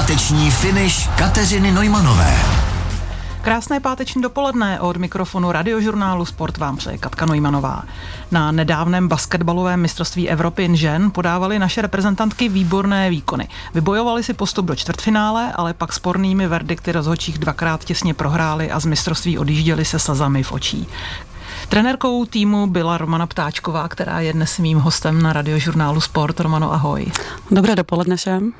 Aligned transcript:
Páteční 0.00 0.50
finish 0.50 1.08
Kateřiny 1.18 1.72
Nojmanové. 1.72 2.38
Krásné 3.42 3.80
páteční 3.80 4.22
dopoledne 4.22 4.80
od 4.80 4.96
mikrofonu 4.96 5.52
radiožurnálu 5.52 6.24
Sport 6.24 6.56
vám 6.58 6.76
přeje 6.76 6.98
Katka 6.98 7.26
Nojmanová. 7.26 7.82
Na 8.30 8.52
nedávném 8.52 9.08
basketbalovém 9.08 9.80
mistrovství 9.80 10.28
Evropy 10.28 10.76
žen 10.76 11.10
podávali 11.10 11.58
naše 11.58 11.82
reprezentantky 11.82 12.48
výborné 12.48 13.10
výkony. 13.10 13.48
Vybojovali 13.74 14.22
si 14.22 14.34
postup 14.34 14.66
do 14.66 14.76
čtvrtfinále, 14.76 15.52
ale 15.52 15.74
pak 15.74 15.92
spornými 15.92 16.46
verdikty 16.48 16.92
rozhodčích 16.92 17.38
dvakrát 17.38 17.84
těsně 17.84 18.14
prohráli 18.14 18.70
a 18.70 18.80
z 18.80 18.86
mistrovství 18.86 19.38
odjížděli 19.38 19.84
se 19.84 19.98
slzami 19.98 20.42
v 20.42 20.52
očí. 20.52 20.88
Trenérkou 21.68 22.24
týmu 22.24 22.66
byla 22.66 22.98
Romana 22.98 23.26
Ptáčková, 23.26 23.88
která 23.88 24.20
je 24.20 24.32
dnes 24.32 24.58
mým 24.58 24.78
hostem 24.78 25.22
na 25.22 25.32
radiožurnálu 25.32 26.00
Sport. 26.00 26.40
Romano, 26.40 26.72
ahoj. 26.72 27.06
Dobré 27.50 27.76
dopoledne 27.76 28.16
všem. 28.16 28.52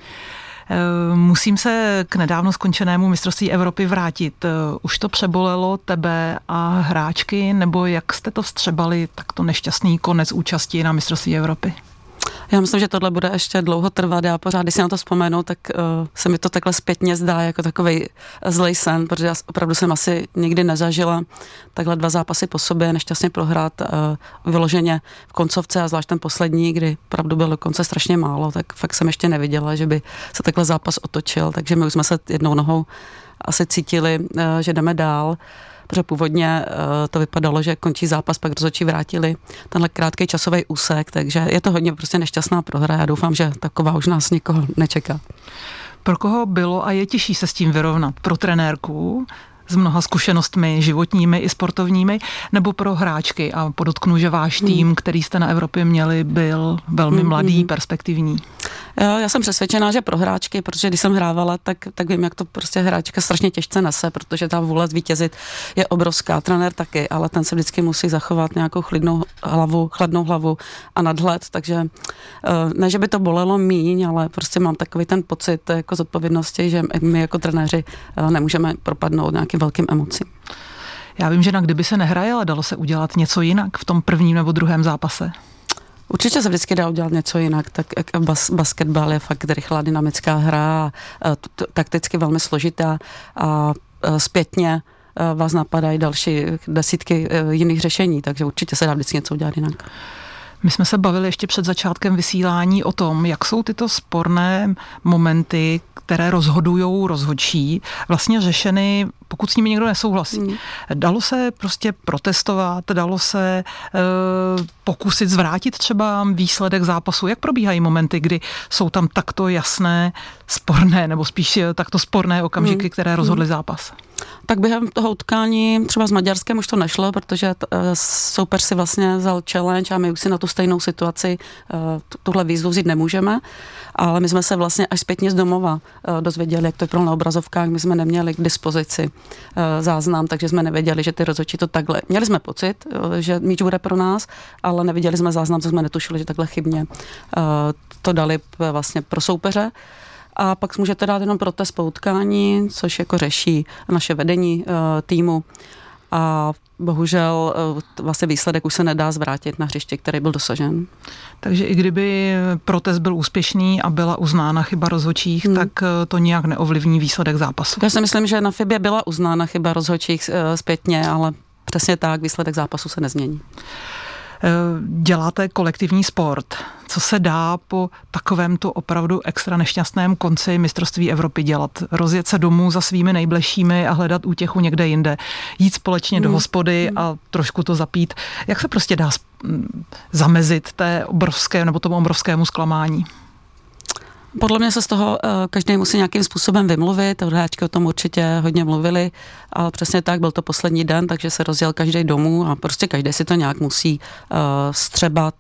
Eh, 0.71 1.14
musím 1.14 1.57
se 1.57 2.05
k 2.09 2.16
nedávno 2.16 2.52
skončenému 2.52 3.09
mistrovství 3.09 3.52
Evropy 3.52 3.87
vrátit. 3.87 4.45
Eh, 4.45 4.48
už 4.83 4.98
to 4.98 5.09
přebolelo 5.09 5.77
tebe 5.77 6.38
a 6.48 6.80
hráčky, 6.80 7.52
nebo 7.52 7.87
jak 7.87 8.12
jste 8.12 8.30
to 8.30 8.42
vstřebali, 8.42 9.09
takto 9.14 9.42
nešťastný 9.42 9.98
konec 9.98 10.33
účasti 10.33 10.83
na 10.83 10.92
mistrovství 10.92 11.37
Evropy? 11.37 11.75
Já 12.52 12.60
myslím, 12.60 12.80
že 12.80 12.88
tohle 12.88 13.10
bude 13.10 13.30
ještě 13.32 13.62
dlouho 13.62 13.90
trvat. 13.90 14.24
Já 14.24 14.38
pořád, 14.38 14.62
když 14.62 14.74
si 14.74 14.80
na 14.80 14.88
to 14.88 14.96
vzpomenu, 14.96 15.42
tak 15.42 15.58
uh, 15.74 16.06
se 16.14 16.28
mi 16.28 16.38
to 16.38 16.48
takhle 16.48 16.72
zpětně 16.72 17.16
zdá 17.16 17.41
jako 17.41 17.62
takový 17.62 18.08
zlej 18.46 18.74
sen, 18.74 19.08
protože 19.08 19.27
já 19.27 19.34
opravdu 19.46 19.74
jsem 19.74 19.92
asi 19.92 20.28
nikdy 20.36 20.64
nezažila 20.64 21.22
takhle 21.74 21.96
dva 21.96 22.08
zápasy 22.10 22.46
po 22.46 22.58
sobě, 22.58 22.92
nešťastně 22.92 23.30
prohrát 23.30 23.80
uh, 23.80 24.52
vyloženě 24.52 25.00
v 25.28 25.32
koncovce 25.32 25.82
a 25.82 25.88
zvlášť 25.88 26.08
ten 26.08 26.18
poslední, 26.18 26.72
kdy 26.72 26.96
opravdu 27.06 27.36
byl 27.36 27.48
dokonce 27.48 27.84
strašně 27.84 28.16
málo, 28.16 28.52
tak 28.52 28.72
fakt 28.72 28.94
jsem 28.94 29.06
ještě 29.06 29.28
neviděla, 29.28 29.74
že 29.74 29.86
by 29.86 30.02
se 30.32 30.42
takhle 30.42 30.64
zápas 30.64 30.98
otočil, 31.02 31.52
takže 31.52 31.77
my 31.77 31.86
už 31.86 31.92
jsme 31.92 32.05
se 32.05 32.19
jednou 32.28 32.55
nohou 32.55 32.86
asi 33.44 33.66
cítili, 33.66 34.19
uh, 34.19 34.42
že 34.60 34.72
jdeme 34.72 34.94
dál 34.94 35.36
protože 35.91 36.02
původně 36.02 36.64
eh, 36.66 37.08
to 37.10 37.19
vypadalo, 37.19 37.62
že 37.62 37.77
končí 37.77 38.06
zápas, 38.06 38.38
pak 38.38 38.52
rozhodčí 38.60 38.84
vrátili 38.84 39.36
tenhle 39.69 39.88
krátký 39.88 40.27
časový 40.27 40.64
úsek, 40.69 41.10
takže 41.10 41.47
je 41.50 41.60
to 41.60 41.70
hodně 41.70 41.92
prostě 41.92 42.19
nešťastná 42.19 42.62
prohra. 42.62 42.97
Já 42.97 43.06
doufám, 43.06 43.34
že 43.34 43.52
taková 43.60 43.97
už 43.97 44.06
nás 44.06 44.30
nikoho 44.30 44.66
nečeká. 44.77 45.20
Pro 46.02 46.16
koho 46.16 46.47
bylo 46.47 46.86
a 46.86 46.92
je 46.92 47.06
těžší 47.06 47.34
se 47.34 47.47
s 47.47 47.52
tím 47.52 47.72
vyrovnat? 47.72 48.14
Pro 48.22 48.36
trenérku, 48.36 49.27
s 49.69 49.77
mnoha 49.77 50.00
zkušenostmi 50.00 50.82
životními 50.82 51.38
i 51.38 51.48
sportovními, 51.48 52.19
nebo 52.52 52.72
pro 52.72 52.94
hráčky. 52.94 53.52
A 53.52 53.72
podotknu, 53.75 54.19
že 54.19 54.30
váš 54.30 54.58
tým, 54.60 54.86
hmm. 54.86 54.94
který 54.94 55.22
jste 55.22 55.38
na 55.38 55.48
Evropě 55.48 55.84
měli, 55.84 56.25
byl 56.25 56.78
velmi 56.88 57.20
hmm, 57.20 57.28
mladý, 57.28 57.58
hmm. 57.58 57.66
perspektivní. 57.66 58.36
Já 59.01 59.29
jsem 59.29 59.43
přesvědčená, 59.43 59.93
že 59.93 60.01
pro 60.01 60.17
hráčky, 60.17 60.62
protože 60.62 60.89
když 60.89 61.01
jsem 61.01 61.15
hrávala, 61.15 61.59
tak, 61.59 61.79
tak 61.95 62.09
vím, 62.09 62.25
jak 62.25 62.34
to 62.34 62.45
prostě 62.45 62.81
hráčka 62.81 63.20
strašně 63.20 63.51
těžce 63.51 63.83
nese, 63.83 64.11
protože 64.11 64.48
ta 64.48 64.61
vůle 64.61 64.87
zvítězit 64.89 65.37
je 65.77 65.87
obrovská. 65.87 66.41
Trenér 66.41 66.73
taky, 66.73 67.09
ale 67.09 67.28
ten 67.28 67.45
se 67.45 67.55
vždycky 67.55 67.83
musí 67.83 68.09
zachovat 68.09 68.55
nějakou 68.55 68.83
chlidnou 68.83 69.23
hlavu, 69.45 69.89
chladnou 69.93 70.25
hlavu 70.25 70.59
a 70.95 71.03
nadhled, 71.03 71.47
takže 71.51 71.75
eh, 72.45 72.51
ne, 72.75 72.91
že 72.91 72.98
by 72.98 73.09
to 73.09 73.19
bolelo 73.19 73.59
míň, 73.59 74.06
ale 74.06 74.28
prostě 74.28 74.61
mám 74.61 74.75
takový 74.75 75.06
ten 75.06 75.23
pocit 75.27 75.71
jako 75.71 75.97
zodpovědnosti, 75.97 76.71
že 76.71 76.83
my 77.03 77.21
jako 77.21 77.39
trenéři 77.39 77.84
eh, 78.17 78.31
nemůžeme 78.31 78.75
propadnout 78.83 79.33
nějakým 79.33 79.61
velkým 79.61 79.87
emocím. 79.89 80.27
Já 81.19 81.28
vím, 81.28 81.43
že 81.43 81.53
na 81.53 81.61
kdyby 81.61 81.84
se 81.84 81.97
nehraje, 81.97 82.33
ale 82.33 82.45
dalo 82.45 82.62
se 82.62 82.77
udělat 82.77 83.17
něco 83.17 83.41
jinak 83.41 83.78
v 83.78 83.84
tom 83.84 84.03
prvním 84.03 84.37
nebo 84.37 84.53
druhém 84.53 84.84
zápase. 84.84 85.33
Určitě 86.12 86.42
se 86.42 86.48
vždycky 86.48 86.75
dá 86.75 86.89
udělat 86.89 87.12
něco 87.12 87.39
jinak, 87.39 87.70
tak 87.70 87.86
bas, 88.19 88.50
basketbal 88.50 89.12
je 89.12 89.19
fakt 89.19 89.44
rychlá 89.44 89.83
dynamická 89.83 90.36
hra, 90.36 90.92
a, 91.22 91.36
t, 91.36 91.64
takticky 91.72 92.19
velmi 92.19 92.41
složitá 92.41 92.98
a, 93.36 93.47
a 93.47 93.72
zpětně 94.19 94.83
vás 95.34 95.53
napadají 95.53 95.98
další 95.98 96.44
desítky 96.69 97.28
e, 97.31 97.55
jiných 97.55 97.81
řešení, 97.81 98.22
takže 98.22 98.44
určitě 98.44 98.76
se 98.76 98.87
dá 98.87 98.94
vždycky 98.94 99.16
něco 99.16 99.34
udělat 99.34 99.56
jinak. 99.56 99.91
My 100.62 100.71
jsme 100.71 100.84
se 100.84 100.98
bavili 100.98 101.28
ještě 101.28 101.47
před 101.47 101.65
začátkem 101.65 102.16
vysílání 102.16 102.84
o 102.84 102.92
tom, 102.92 103.27
jak 103.27 103.44
jsou 103.44 103.62
tyto 103.62 103.88
sporné 103.88 104.75
momenty, 105.04 105.81
které 105.94 106.31
rozhodují 106.31 107.06
rozhodčí, 107.06 107.82
vlastně 108.09 108.41
řešeny, 108.41 109.06
pokud 109.30 109.50
s 109.50 109.56
nimi 109.56 109.70
někdo 109.70 109.86
nesouhlasí. 109.86 110.41
Mm. 110.41 110.54
Dalo 110.94 111.20
se 111.20 111.50
prostě 111.58 111.92
protestovat, 111.92 112.84
dalo 112.92 113.18
se 113.18 113.58
e, 113.58 113.64
pokusit 114.84 115.28
zvrátit 115.28 115.78
třeba 115.78 116.26
výsledek 116.32 116.82
zápasu. 116.82 117.26
Jak 117.26 117.38
probíhají 117.38 117.80
momenty, 117.80 118.20
kdy 118.20 118.41
jsou 118.70 118.91
tam 118.91 119.08
takto 119.08 119.48
jasné, 119.48 120.12
sporné, 120.46 121.08
nebo 121.08 121.24
spíš 121.24 121.58
takto 121.74 121.98
sporné 121.98 122.42
okamžiky, 122.42 122.84
mm. 122.84 122.91
které 122.91 123.16
rozhodly 123.16 123.44
mm. 123.44 123.48
zápas? 123.48 123.92
Tak 124.46 124.60
během 124.60 124.88
toho 124.88 125.10
utkání 125.10 125.86
třeba 125.86 126.06
s 126.06 126.10
Maďarskem 126.10 126.58
už 126.58 126.66
to 126.66 126.76
nešlo, 126.76 127.12
protože 127.12 127.54
t, 127.54 127.66
eh, 127.70 127.76
soupeř 127.94 128.62
si 128.62 128.74
vlastně 128.74 129.16
vzal 129.16 129.42
challenge 129.52 129.94
a 129.94 129.98
my 129.98 130.12
už 130.12 130.20
si 130.20 130.28
na 130.28 130.38
tu 130.38 130.47
stejnou 130.47 130.80
situaci 130.80 131.38
uh, 131.72 131.78
tuhle 132.22 132.44
výzvu 132.44 132.70
vzít 132.70 132.86
nemůžeme. 132.86 133.41
Ale 133.94 134.20
my 134.20 134.28
jsme 134.28 134.42
se 134.42 134.56
vlastně 134.56 134.86
až 134.86 135.00
zpětně 135.00 135.30
z 135.30 135.34
domova 135.34 135.72
uh, 135.74 136.20
dozvěděli, 136.20 136.64
jak 136.64 136.76
to 136.76 136.86
bylo 136.86 137.04
na 137.04 137.12
obrazovkách. 137.12 137.68
My 137.68 137.80
jsme 137.80 137.94
neměli 137.94 138.34
k 138.34 138.41
dispozici 138.41 139.02
uh, 139.02 139.19
záznam, 139.81 140.26
takže 140.26 140.48
jsme 140.48 140.62
nevěděli, 140.62 141.03
že 141.03 141.12
ty 141.12 141.25
rozhodčí 141.25 141.56
to 141.56 141.66
takhle. 141.66 142.03
Měli 142.08 142.26
jsme 142.26 142.38
pocit, 142.38 142.86
že 143.19 143.41
míč 143.41 143.62
bude 143.62 143.78
pro 143.78 143.97
nás, 143.97 144.26
ale 144.62 144.84
neviděli 144.84 145.16
jsme 145.16 145.32
záznam, 145.32 145.60
co 145.60 145.69
jsme 145.69 145.82
netušili, 145.82 146.19
že 146.19 146.25
takhle 146.25 146.47
chybně 146.47 146.84
to 148.03 148.12
dali 148.12 148.38
vlastně 148.72 149.03
pro 149.03 149.20
soupeře 149.20 149.70
a 150.36 150.54
pak 150.54 150.78
můžete 150.78 151.06
dát 151.06 151.20
jenom 151.20 151.38
protest 151.38 151.72
po 151.72 151.84
utkání, 151.84 152.69
což 152.70 152.98
jako 152.98 153.19
řeší 153.19 153.66
naše 153.88 154.14
vedení 154.14 154.64
týmu 155.06 155.44
a 156.10 156.53
bohužel 156.78 157.54
uh, 157.72 158.04
vlastně 158.04 158.28
výsledek 158.28 158.65
už 158.65 158.75
se 158.75 158.84
nedá 158.84 159.12
zvrátit 159.12 159.59
na 159.59 159.66
hřiště, 159.66 159.97
který 159.97 160.21
byl 160.21 160.32
dosažen. 160.32 160.87
Takže 161.41 161.65
i 161.65 161.75
kdyby 161.75 162.34
protest 162.65 162.98
byl 162.98 163.15
úspěšný 163.15 163.82
a 163.82 163.91
byla 163.91 164.19
uznána 164.19 164.62
chyba 164.62 164.88
rozhodčích, 164.88 165.47
hmm. 165.47 165.54
tak 165.54 165.69
uh, 165.82 165.88
to 166.09 166.19
nějak 166.19 166.44
neovlivní 166.44 167.00
výsledek 167.00 167.37
zápasu. 167.37 167.81
Já 167.82 167.91
si 167.91 168.00
myslím, 168.00 168.26
že 168.26 168.41
na 168.41 168.50
FIBě 168.50 168.78
byla 168.78 169.06
uznána 169.06 169.47
chyba 169.47 169.72
rozhodčích 169.72 170.31
zpětně, 170.54 171.09
ale 171.09 171.32
přesně 171.65 171.97
tak, 171.97 172.22
výsledek 172.22 172.54
zápasu 172.54 172.88
se 172.88 173.00
nezmění. 173.00 173.41
Eh, 174.43 174.51
děláte 175.03 175.49
kolektivní 175.49 176.05
sport. 176.05 176.55
Co 176.89 177.01
se 177.01 177.19
dá 177.19 177.59
po 177.69 177.91
takovémto 178.11 178.73
opravdu 178.73 179.27
extra 179.27 179.56
nešťastném 179.56 180.17
konci 180.17 180.59
mistrovství 180.59 181.12
Evropy 181.12 181.43
dělat? 181.43 181.83
Rozjet 181.91 182.28
se 182.28 182.39
domů 182.39 182.71
za 182.71 182.81
svými 182.81 183.12
nejbližšími 183.12 183.89
a 183.89 183.93
hledat 183.93 184.27
útěchu 184.27 184.61
někde 184.61 184.89
jinde. 184.89 185.17
Jít 185.59 185.75
společně 185.75 186.19
hmm. 186.19 186.23
do 186.23 186.31
hospody 186.31 186.87
hmm. 186.87 186.99
a 186.99 187.17
trošku 187.31 187.62
to 187.62 187.75
zapít. 187.75 188.15
Jak 188.47 188.61
se 188.61 188.69
prostě 188.69 188.97
dá 188.97 189.11
zamezit 190.12 190.72
té 190.72 191.05
obrovské 191.07 191.65
nebo 191.65 191.78
tomu 191.78 191.97
obrovskému 191.97 192.47
zklamání? 192.47 193.05
Podle 194.38 194.58
mě 194.58 194.72
se 194.72 194.82
z 194.82 194.86
toho 194.86 195.18
uh, 195.24 195.30
každý 195.50 195.76
musí 195.76 195.96
nějakým 195.96 196.24
způsobem 196.24 196.66
vymluvit, 196.66 197.22
hráčky 197.22 197.64
o 197.64 197.68
tom 197.68 197.86
určitě 197.86 198.41
hodně 198.42 198.64
mluvili, 198.64 199.10
ale 199.52 199.70
přesně 199.70 200.02
tak, 200.02 200.20
byl 200.20 200.32
to 200.32 200.42
poslední 200.42 200.84
den, 200.84 201.06
takže 201.06 201.30
se 201.30 201.44
rozjel 201.44 201.72
každý 201.72 202.04
domů 202.04 202.46
a 202.46 202.56
prostě 202.56 202.86
každý 202.86 203.12
si 203.12 203.24
to 203.24 203.34
nějak 203.34 203.60
musí 203.60 204.00
uh, 204.30 204.38
střebat 204.70 205.34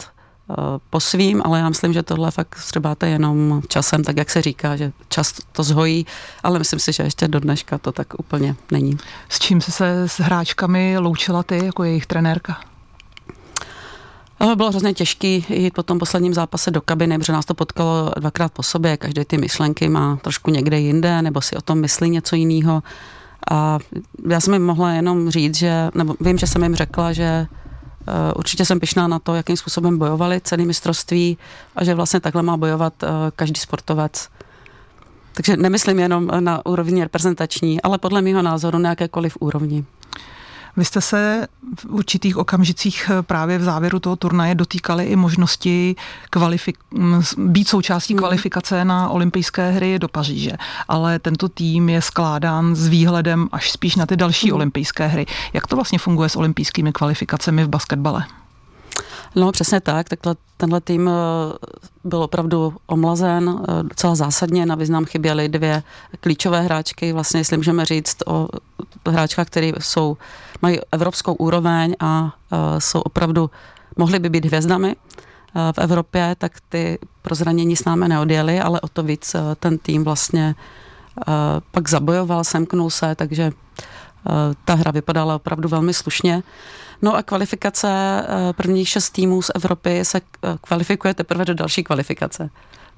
uh, 0.48 0.56
po 0.90 1.00
svým, 1.00 1.42
ale 1.44 1.58
já 1.58 1.68
myslím, 1.68 1.92
že 1.92 2.02
tohle 2.02 2.30
fakt 2.30 2.56
střebáte 2.58 3.08
jenom 3.08 3.62
časem, 3.68 4.04
tak 4.04 4.16
jak 4.16 4.30
se 4.30 4.42
říká, 4.42 4.76
že 4.76 4.92
čas 5.08 5.34
to 5.52 5.62
zhojí, 5.62 6.06
ale 6.42 6.58
myslím 6.58 6.80
si, 6.80 6.92
že 6.92 7.02
ještě 7.02 7.28
do 7.28 7.40
dneška 7.40 7.78
to 7.78 7.92
tak 7.92 8.18
úplně 8.18 8.56
není. 8.70 8.98
S 9.28 9.38
čím 9.38 9.60
se 9.60 9.72
se 9.72 10.08
s 10.08 10.20
hráčkami 10.20 10.98
loučila 10.98 11.42
ty 11.42 11.64
jako 11.64 11.84
jejich 11.84 12.06
trenérka? 12.06 12.69
Ale 14.40 14.56
bylo 14.56 14.70
hrozně 14.70 14.94
těžké 14.94 15.28
jít 15.48 15.74
po 15.74 15.82
tom 15.82 15.98
posledním 15.98 16.34
zápase 16.34 16.70
do 16.70 16.80
kabiny, 16.80 17.18
protože 17.18 17.32
nás 17.32 17.44
to 17.44 17.54
potkalo 17.54 18.10
dvakrát 18.18 18.52
po 18.52 18.62
sobě, 18.62 18.96
každý 18.96 19.24
ty 19.24 19.38
myšlenky 19.38 19.88
má 19.88 20.16
trošku 20.16 20.50
někde 20.50 20.78
jinde, 20.78 21.22
nebo 21.22 21.40
si 21.40 21.56
o 21.56 21.60
tom 21.60 21.80
myslí 21.80 22.10
něco 22.10 22.36
jiného. 22.36 22.82
A 23.50 23.78
já 24.28 24.40
jsem 24.40 24.54
jim 24.54 24.64
mohla 24.66 24.92
jenom 24.92 25.30
říct, 25.30 25.56
že, 25.56 25.90
nebo 25.94 26.14
vím, 26.20 26.38
že 26.38 26.46
jsem 26.46 26.62
jim 26.62 26.74
řekla, 26.74 27.12
že 27.12 27.46
uh, 27.50 28.14
určitě 28.36 28.64
jsem 28.64 28.80
pišná 28.80 29.08
na 29.08 29.18
to, 29.18 29.34
jakým 29.34 29.56
způsobem 29.56 29.98
bojovali 29.98 30.40
celý 30.40 30.66
mistrovství 30.66 31.38
a 31.76 31.84
že 31.84 31.94
vlastně 31.94 32.20
takhle 32.20 32.42
má 32.42 32.56
bojovat 32.56 33.02
uh, 33.02 33.08
každý 33.36 33.60
sportovec. 33.60 34.28
Takže 35.34 35.56
nemyslím 35.56 35.98
jenom 35.98 36.30
na 36.40 36.66
úrovni 36.66 37.02
reprezentační, 37.02 37.82
ale 37.82 37.98
podle 37.98 38.22
mého 38.22 38.42
názoru 38.42 38.78
na 38.78 38.90
jakékoliv 38.90 39.36
úrovni. 39.40 39.84
Vy 40.80 40.84
jste 40.84 41.00
se 41.00 41.46
v 41.78 41.84
určitých 41.84 42.36
okamžicích 42.36 43.10
eh, 43.10 43.22
právě 43.22 43.58
v 43.58 43.62
závěru 43.62 44.00
toho 44.00 44.16
turnaje 44.16 44.54
dotýkali 44.54 45.04
i 45.04 45.16
možnosti 45.16 45.96
kvalifik- 46.32 46.74
být 47.36 47.68
součástí 47.68 48.14
mm. 48.14 48.18
kvalifikace 48.18 48.84
na 48.84 49.08
olympijské 49.08 49.70
hry 49.70 49.98
do 49.98 50.08
Paříže. 50.08 50.52
Ale 50.88 51.18
tento 51.18 51.48
tým 51.48 51.88
je 51.88 52.02
skládán 52.02 52.74
s 52.74 52.88
výhledem 52.88 53.48
až 53.52 53.70
spíš 53.70 53.96
na 53.96 54.06
ty 54.06 54.16
další 54.16 54.48
mm. 54.48 54.54
olympijské 54.54 55.06
hry. 55.06 55.26
Jak 55.52 55.66
to 55.66 55.76
vlastně 55.76 55.98
funguje 55.98 56.28
s 56.28 56.36
olympijskými 56.36 56.92
kvalifikacemi 56.92 57.64
v 57.64 57.68
basketbale? 57.68 58.24
No 59.34 59.52
přesně 59.52 59.80
tak, 59.80 60.08
takhle, 60.08 60.36
tenhle 60.56 60.80
tým 60.80 61.08
eh, 61.08 61.12
byl 62.04 62.22
opravdu 62.22 62.74
omlazen 62.86 63.60
eh, 63.62 63.82
docela 63.82 64.14
zásadně, 64.14 64.66
na 64.66 64.74
význam 64.74 65.04
chyběly 65.04 65.48
dvě 65.48 65.82
klíčové 66.20 66.60
hráčky, 66.60 67.12
vlastně 67.12 67.40
jestli 67.40 67.56
můžeme 67.56 67.84
říct 67.84 68.16
o 68.26 68.48
hráčkách, 69.08 69.46
které 69.46 69.72
jsou, 69.78 70.16
mají 70.62 70.78
evropskou 70.92 71.34
úroveň 71.34 71.94
a 72.00 72.34
jsou 72.78 73.00
opravdu, 73.00 73.50
mohly 73.96 74.18
by 74.18 74.28
být 74.28 74.44
hvězdami 74.44 74.96
v 75.72 75.78
Evropě, 75.78 76.34
tak 76.38 76.52
ty 76.68 76.98
pro 77.22 77.34
zranění 77.34 77.76
s 77.76 77.84
námi 77.84 78.08
neodjeli, 78.08 78.60
ale 78.60 78.80
o 78.80 78.88
to 78.88 79.02
víc 79.02 79.36
ten 79.60 79.78
tým 79.78 80.04
vlastně 80.04 80.54
pak 81.70 81.88
zabojoval, 81.88 82.44
semknul 82.44 82.90
se, 82.90 83.14
takže 83.14 83.52
ta 84.64 84.74
hra 84.74 84.90
vypadala 84.90 85.34
opravdu 85.34 85.68
velmi 85.68 85.94
slušně. 85.94 86.42
No 87.02 87.16
a 87.16 87.22
kvalifikace 87.22 87.88
eh, 87.88 88.52
prvních 88.52 88.88
šest 88.88 89.10
týmů 89.10 89.42
z 89.42 89.50
Evropy 89.54 90.04
se 90.04 90.18
eh, 90.18 90.56
kvalifikuje 90.60 91.14
teprve 91.14 91.44
do 91.44 91.54
další 91.54 91.84
kvalifikace. 91.84 92.50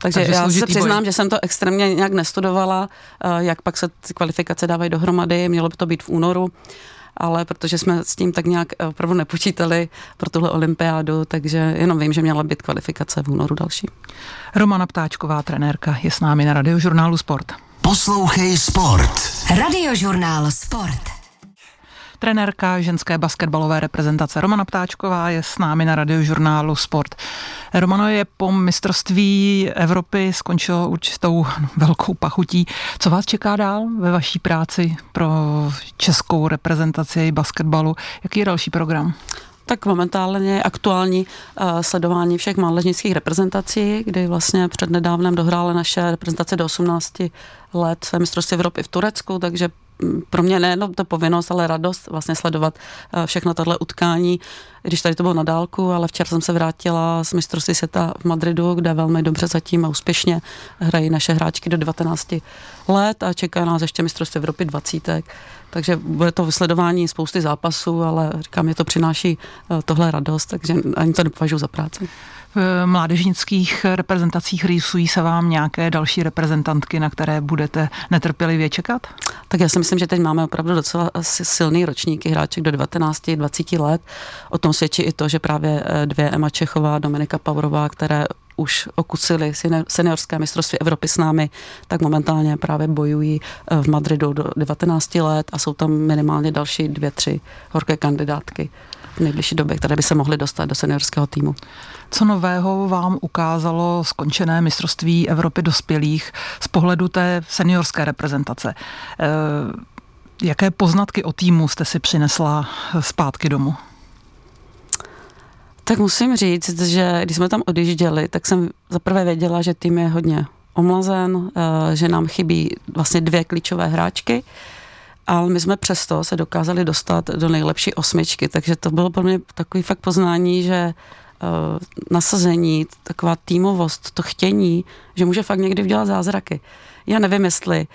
Takže, 0.03 0.21
Takže 0.21 0.33
já 0.33 0.51
se 0.51 0.67
přiznám, 0.67 0.99
boj. 0.99 1.05
že 1.05 1.13
jsem 1.13 1.29
to 1.29 1.37
extrémně 1.43 1.95
nějak 1.95 2.13
nestudovala, 2.13 2.89
eh, 3.25 3.29
jak 3.39 3.63
pak 3.63 3.77
se 3.77 3.89
ty 3.89 4.15
kvalifikace 4.15 4.67
dávají 4.67 4.91
dohromady, 4.91 5.49
mělo 5.49 5.69
by 5.69 5.77
to 5.77 5.87
být 5.87 6.03
v 6.03 6.09
únoru 6.09 6.49
ale 7.17 7.45
protože 7.45 7.79
jsme 7.79 8.05
s 8.05 8.17
tím 8.17 8.33
tak 8.33 8.47
nějak 8.47 8.69
opravdu 8.89 9.15
nepočítali 9.15 9.89
pro 10.17 10.31
tuhle 10.31 10.51
olympiádu, 10.51 11.25
takže 11.25 11.75
jenom 11.79 11.99
vím, 11.99 12.13
že 12.13 12.23
měla 12.23 12.43
být 12.43 12.63
kvalifikace 12.63 13.23
v 13.23 13.29
únoru 13.29 13.55
další. 13.55 13.87
Romana 14.55 14.87
Ptáčková, 14.87 15.43
trenérka, 15.43 15.99
je 16.03 16.11
s 16.11 16.21
námi 16.21 16.45
na 16.45 16.53
radiožurnálu 16.53 17.17
Sport. 17.17 17.53
Poslouchej 17.81 18.57
Sport. 18.59 19.13
Radiožurnál 19.57 20.51
Sport. 20.51 21.22
Trenérka 22.23 22.81
ženské 22.81 23.19
basketbalové 23.19 23.81
reprezentace 23.81 24.41
Romana 24.41 24.65
Ptáčková 24.65 25.31
je 25.31 25.43
s 25.43 25.59
námi 25.59 25.85
na 25.85 25.95
radiožurnálu 25.95 26.77
Sport. 26.77 27.15
Romano 27.75 28.09
je 28.09 28.25
po 28.37 28.53
mistrovství 28.53 29.71
Evropy 29.75 30.33
skončilo 30.33 30.89
určitou 30.89 31.47
velkou 31.77 32.15
pachutí. 32.15 32.67
Co 32.99 33.11
vás 33.11 33.27
čeká 33.27 33.57
dál 33.57 33.87
ve 33.99 34.11
vaší 34.11 34.39
práci 34.39 34.97
pro 35.13 35.31
českou 35.97 36.49
reprezentaci 36.49 37.33
basketbalu? 37.33 37.95
Jaký 38.25 38.39
je 38.39 38.45
další 38.45 38.71
program? 38.71 39.15
Tak 39.67 39.87
momentálně 39.87 40.63
aktuální 40.63 41.27
uh, 41.27 41.81
sledování 41.81 42.39
všech 42.39 42.57
mládežnických 42.57 43.13
reprezentací, 43.13 44.03
kdy 44.07 44.27
vlastně 44.27 44.69
před 44.69 44.91
nedávnem 44.91 45.35
dohrála 45.35 45.73
naše 45.73 46.11
reprezentace 46.11 46.57
do 46.57 46.65
18 46.65 47.13
let 47.75 48.11
mistrovství 48.19 48.55
Evropy 48.55 48.83
v 48.83 48.89
Turecku, 48.89 49.39
takže 49.39 49.69
pro 50.31 50.43
mě 50.43 50.61
nejenom 50.61 50.95
to 50.95 51.05
povinnost, 51.05 51.51
ale 51.51 51.67
radost 51.67 52.09
vlastně 52.11 52.35
sledovat 52.35 52.79
eh, 53.13 53.27
všechno 53.27 53.55
tohle 53.55 53.79
utkání, 53.79 54.41
když 54.83 55.03
tady 55.03 55.15
to 55.15 55.23
bylo 55.23 55.35
na 55.35 55.43
dálku, 55.43 55.93
ale 55.93 56.09
včera 56.09 56.29
jsem 56.29 56.41
se 56.41 56.53
vrátila 56.53 57.25
z 57.25 57.33
mistrovství 57.33 57.75
světa 57.75 58.15
v 58.19 58.25
Madridu, 58.25 58.75
kde 58.75 58.95
velmi 58.95 59.23
dobře 59.23 59.47
zatím 59.47 59.85
a 59.85 59.89
úspěšně 59.89 60.41
hrají 60.79 61.11
naše 61.11 61.33
hráčky 61.33 61.71
do 61.71 61.77
19 61.77 62.35
let 62.89 63.23
a 63.23 63.33
čeká 63.33 63.65
nás 63.65 63.83
ještě 63.83 64.03
mistrovství 64.03 64.39
Evropy 64.39 64.65
20. 64.65 65.09
Takže 65.71 65.97
bude 65.97 66.33
to 66.33 66.45
vysledování 66.45 67.09
spousty 67.09 67.41
zápasů, 67.41 68.03
ale 68.03 68.33
říkám, 68.41 68.69
je 68.69 68.75
to 68.75 68.85
přináší 68.85 69.39
eh, 69.39 69.83
tohle 69.85 70.11
radost, 70.11 70.47
takže 70.47 70.75
ani 70.97 71.13
to 71.13 71.25
nepovažuji 71.25 71.59
za 71.59 71.69
práci 71.69 72.09
v 72.55 72.87
mládežnických 72.87 73.87
reprezentacích 73.95 74.65
rýsují 74.65 75.09
se 75.09 75.23
vám 75.23 75.51
nějaké 75.51 75.91
další 75.91 76.23
reprezentantky, 76.23 77.01
na 77.01 77.11
které 77.11 77.41
budete 77.41 77.89
netrpělivě 78.11 78.69
čekat? 78.69 79.07
Tak 79.49 79.61
já 79.61 79.69
si 79.69 79.79
myslím, 79.79 79.99
že 79.99 80.07
teď 80.07 80.21
máme 80.21 80.45
opravdu 80.45 80.75
docela 80.75 81.11
silný 81.23 81.85
ročníky 81.85 82.29
hráček 82.29 82.65
do 82.65 82.71
19-20 82.71 83.81
let. 83.81 84.03
O 84.51 84.59
tom 84.59 84.73
svědčí 84.73 85.03
i 85.03 85.13
to, 85.13 85.29
že 85.29 85.39
právě 85.39 85.83
eh, 85.85 86.07
dvě 86.07 86.31
Emma 86.31 86.51
Čechová, 86.51 86.99
Dominika 86.99 87.39
Paurová, 87.39 87.89
které 87.89 88.25
už 88.57 88.89
okusili 88.95 89.53
seniorské 89.89 90.39
mistrovství 90.39 90.79
Evropy 90.79 91.09
s 91.09 91.17
námi, 91.17 91.51
tak 91.89 92.03
momentálně 92.03 92.57
právě 92.57 92.89
bojují 92.89 93.41
eh, 93.41 93.83
v 93.83 93.89
Madridu 93.89 94.33
do 94.33 94.45
19 94.57 95.15
let 95.15 95.51
a 95.53 95.59
jsou 95.59 95.75
tam 95.75 95.93
minimálně 95.93 96.53
další 96.53 96.89
dvě, 96.89 97.11
tři 97.11 97.41
horké 97.71 97.97
kandidátky 97.97 98.71
v 99.17 99.21
nejbližší 99.21 99.55
době, 99.55 99.77
které 99.77 99.97
by 99.97 100.03
se 100.03 100.15
mohly 100.15 100.37
dostat 100.37 100.65
do 100.65 100.75
seniorského 100.75 101.27
týmu. 101.27 101.55
Co 102.11 102.25
nového 102.25 102.89
vám 102.89 103.19
ukázalo 103.21 104.05
skončené 104.05 104.61
mistrovství 104.61 105.29
Evropy 105.29 105.63
dospělých 105.63 106.33
z 106.61 106.69
pohledu 106.69 107.09
té 107.09 107.43
seniorské 107.49 108.05
reprezentace? 108.05 108.75
Eh, 109.21 109.27
jaké 110.43 110.71
poznatky 110.71 111.25
o 111.25 111.33
týmu 111.33 111.69
jste 111.69 111.85
si 111.85 111.99
přinesla 111.99 112.69
zpátky 113.01 113.49
domů? 113.49 113.75
Tak 115.85 115.99
musím 115.99 116.37
říct, 116.37 116.81
že 116.83 117.21
když 117.25 117.37
jsme 117.37 117.49
tam 117.49 117.63
odjížděli, 117.67 118.29
tak 118.29 118.47
jsem 118.47 118.69
zaprvé 118.91 119.25
věděla, 119.25 119.63
že 119.63 119.75
tým 119.75 119.99
je 119.99 120.09
hodně 120.09 120.47
omlazen, 120.75 121.51
eh, 121.57 121.97
že 121.97 122.09
nám 122.09 122.27
chybí 122.27 122.71
vlastně 122.95 123.21
dvě 123.21 123.45
klíčové 123.45 123.87
hráčky, 123.87 124.45
ale 125.27 125.49
my 125.51 125.61
jsme 125.61 125.77
přesto 125.77 126.25
se 126.25 126.37
dokázali 126.37 126.85
dostat 126.85 127.31
do 127.31 127.49
nejlepší 127.49 127.95
osmičky, 127.95 128.49
takže 128.49 128.77
to 128.77 128.91
bylo 128.91 129.11
pro 129.11 129.23
mě 129.23 129.41
takový 129.55 129.83
fakt 129.83 129.99
poznání, 129.99 130.63
že 130.63 130.95
uh, 131.43 131.79
nasazení, 132.11 132.87
taková 133.03 133.37
týmovost, 133.37 134.11
to 134.11 134.23
chtění, 134.23 134.85
že 135.15 135.25
může 135.25 135.43
fakt 135.43 135.59
někdy 135.59 135.83
udělat 135.83 136.05
zázraky. 136.05 136.61
Já 137.07 137.19
nevím, 137.19 137.45
jestli 137.45 137.87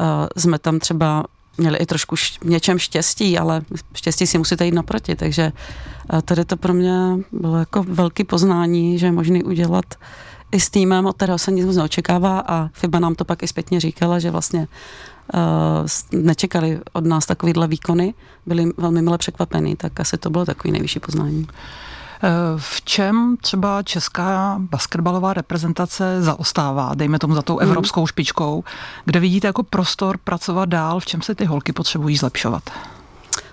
uh, 0.00 0.06
jsme 0.36 0.58
tam 0.58 0.78
třeba 0.78 1.24
měli 1.58 1.78
i 1.78 1.86
trošku 1.86 2.14
š- 2.14 2.38
něčem 2.44 2.78
štěstí, 2.78 3.38
ale 3.38 3.62
štěstí 3.94 4.26
si 4.26 4.38
musíte 4.38 4.64
jít 4.64 4.74
naproti, 4.74 5.16
takže 5.16 5.52
uh, 6.12 6.20
tady 6.20 6.44
to 6.44 6.56
pro 6.56 6.74
mě 6.74 6.94
bylo 7.32 7.58
jako 7.58 7.82
velký 7.82 8.24
poznání, 8.24 8.98
že 8.98 9.06
je 9.06 9.12
možný 9.12 9.44
udělat 9.44 9.84
i 10.52 10.60
s 10.60 10.70
týmem, 10.70 11.06
od 11.06 11.16
kterého 11.16 11.38
se 11.38 11.50
nic 11.50 11.76
neočekává 11.76 12.40
a 12.40 12.68
FIBA 12.72 12.98
nám 12.98 13.14
to 13.14 13.24
pak 13.24 13.42
i 13.42 13.48
zpětně 13.48 13.80
říkala, 13.80 14.18
že 14.18 14.30
vlastně 14.30 14.68
nečekali 16.12 16.80
od 16.92 17.06
nás 17.06 17.26
takovýhle 17.26 17.68
výkony, 17.68 18.14
byli 18.46 18.72
velmi 18.76 19.02
milé 19.02 19.18
překvapení, 19.18 19.76
tak 19.76 20.00
asi 20.00 20.18
to 20.18 20.30
bylo 20.30 20.44
takový 20.44 20.72
nejvyšší 20.72 21.00
poznání. 21.00 21.46
Eh, 22.22 22.28
v 22.56 22.82
čem 22.82 23.36
třeba 23.40 23.82
česká 23.82 24.56
basketbalová 24.58 25.34
reprezentace 25.34 26.22
zaostává, 26.22 26.94
dejme 26.94 27.18
tomu 27.18 27.34
za 27.34 27.42
tou 27.42 27.54
mhm. 27.54 27.62
evropskou 27.62 28.06
špičkou, 28.06 28.64
kde 29.04 29.20
vidíte 29.20 29.46
jako 29.46 29.62
prostor 29.62 30.18
pracovat 30.18 30.68
dál, 30.68 31.00
v 31.00 31.06
čem 31.06 31.22
se 31.22 31.34
ty 31.34 31.44
holky 31.44 31.72
potřebují 31.72 32.16
zlepšovat? 32.16 32.62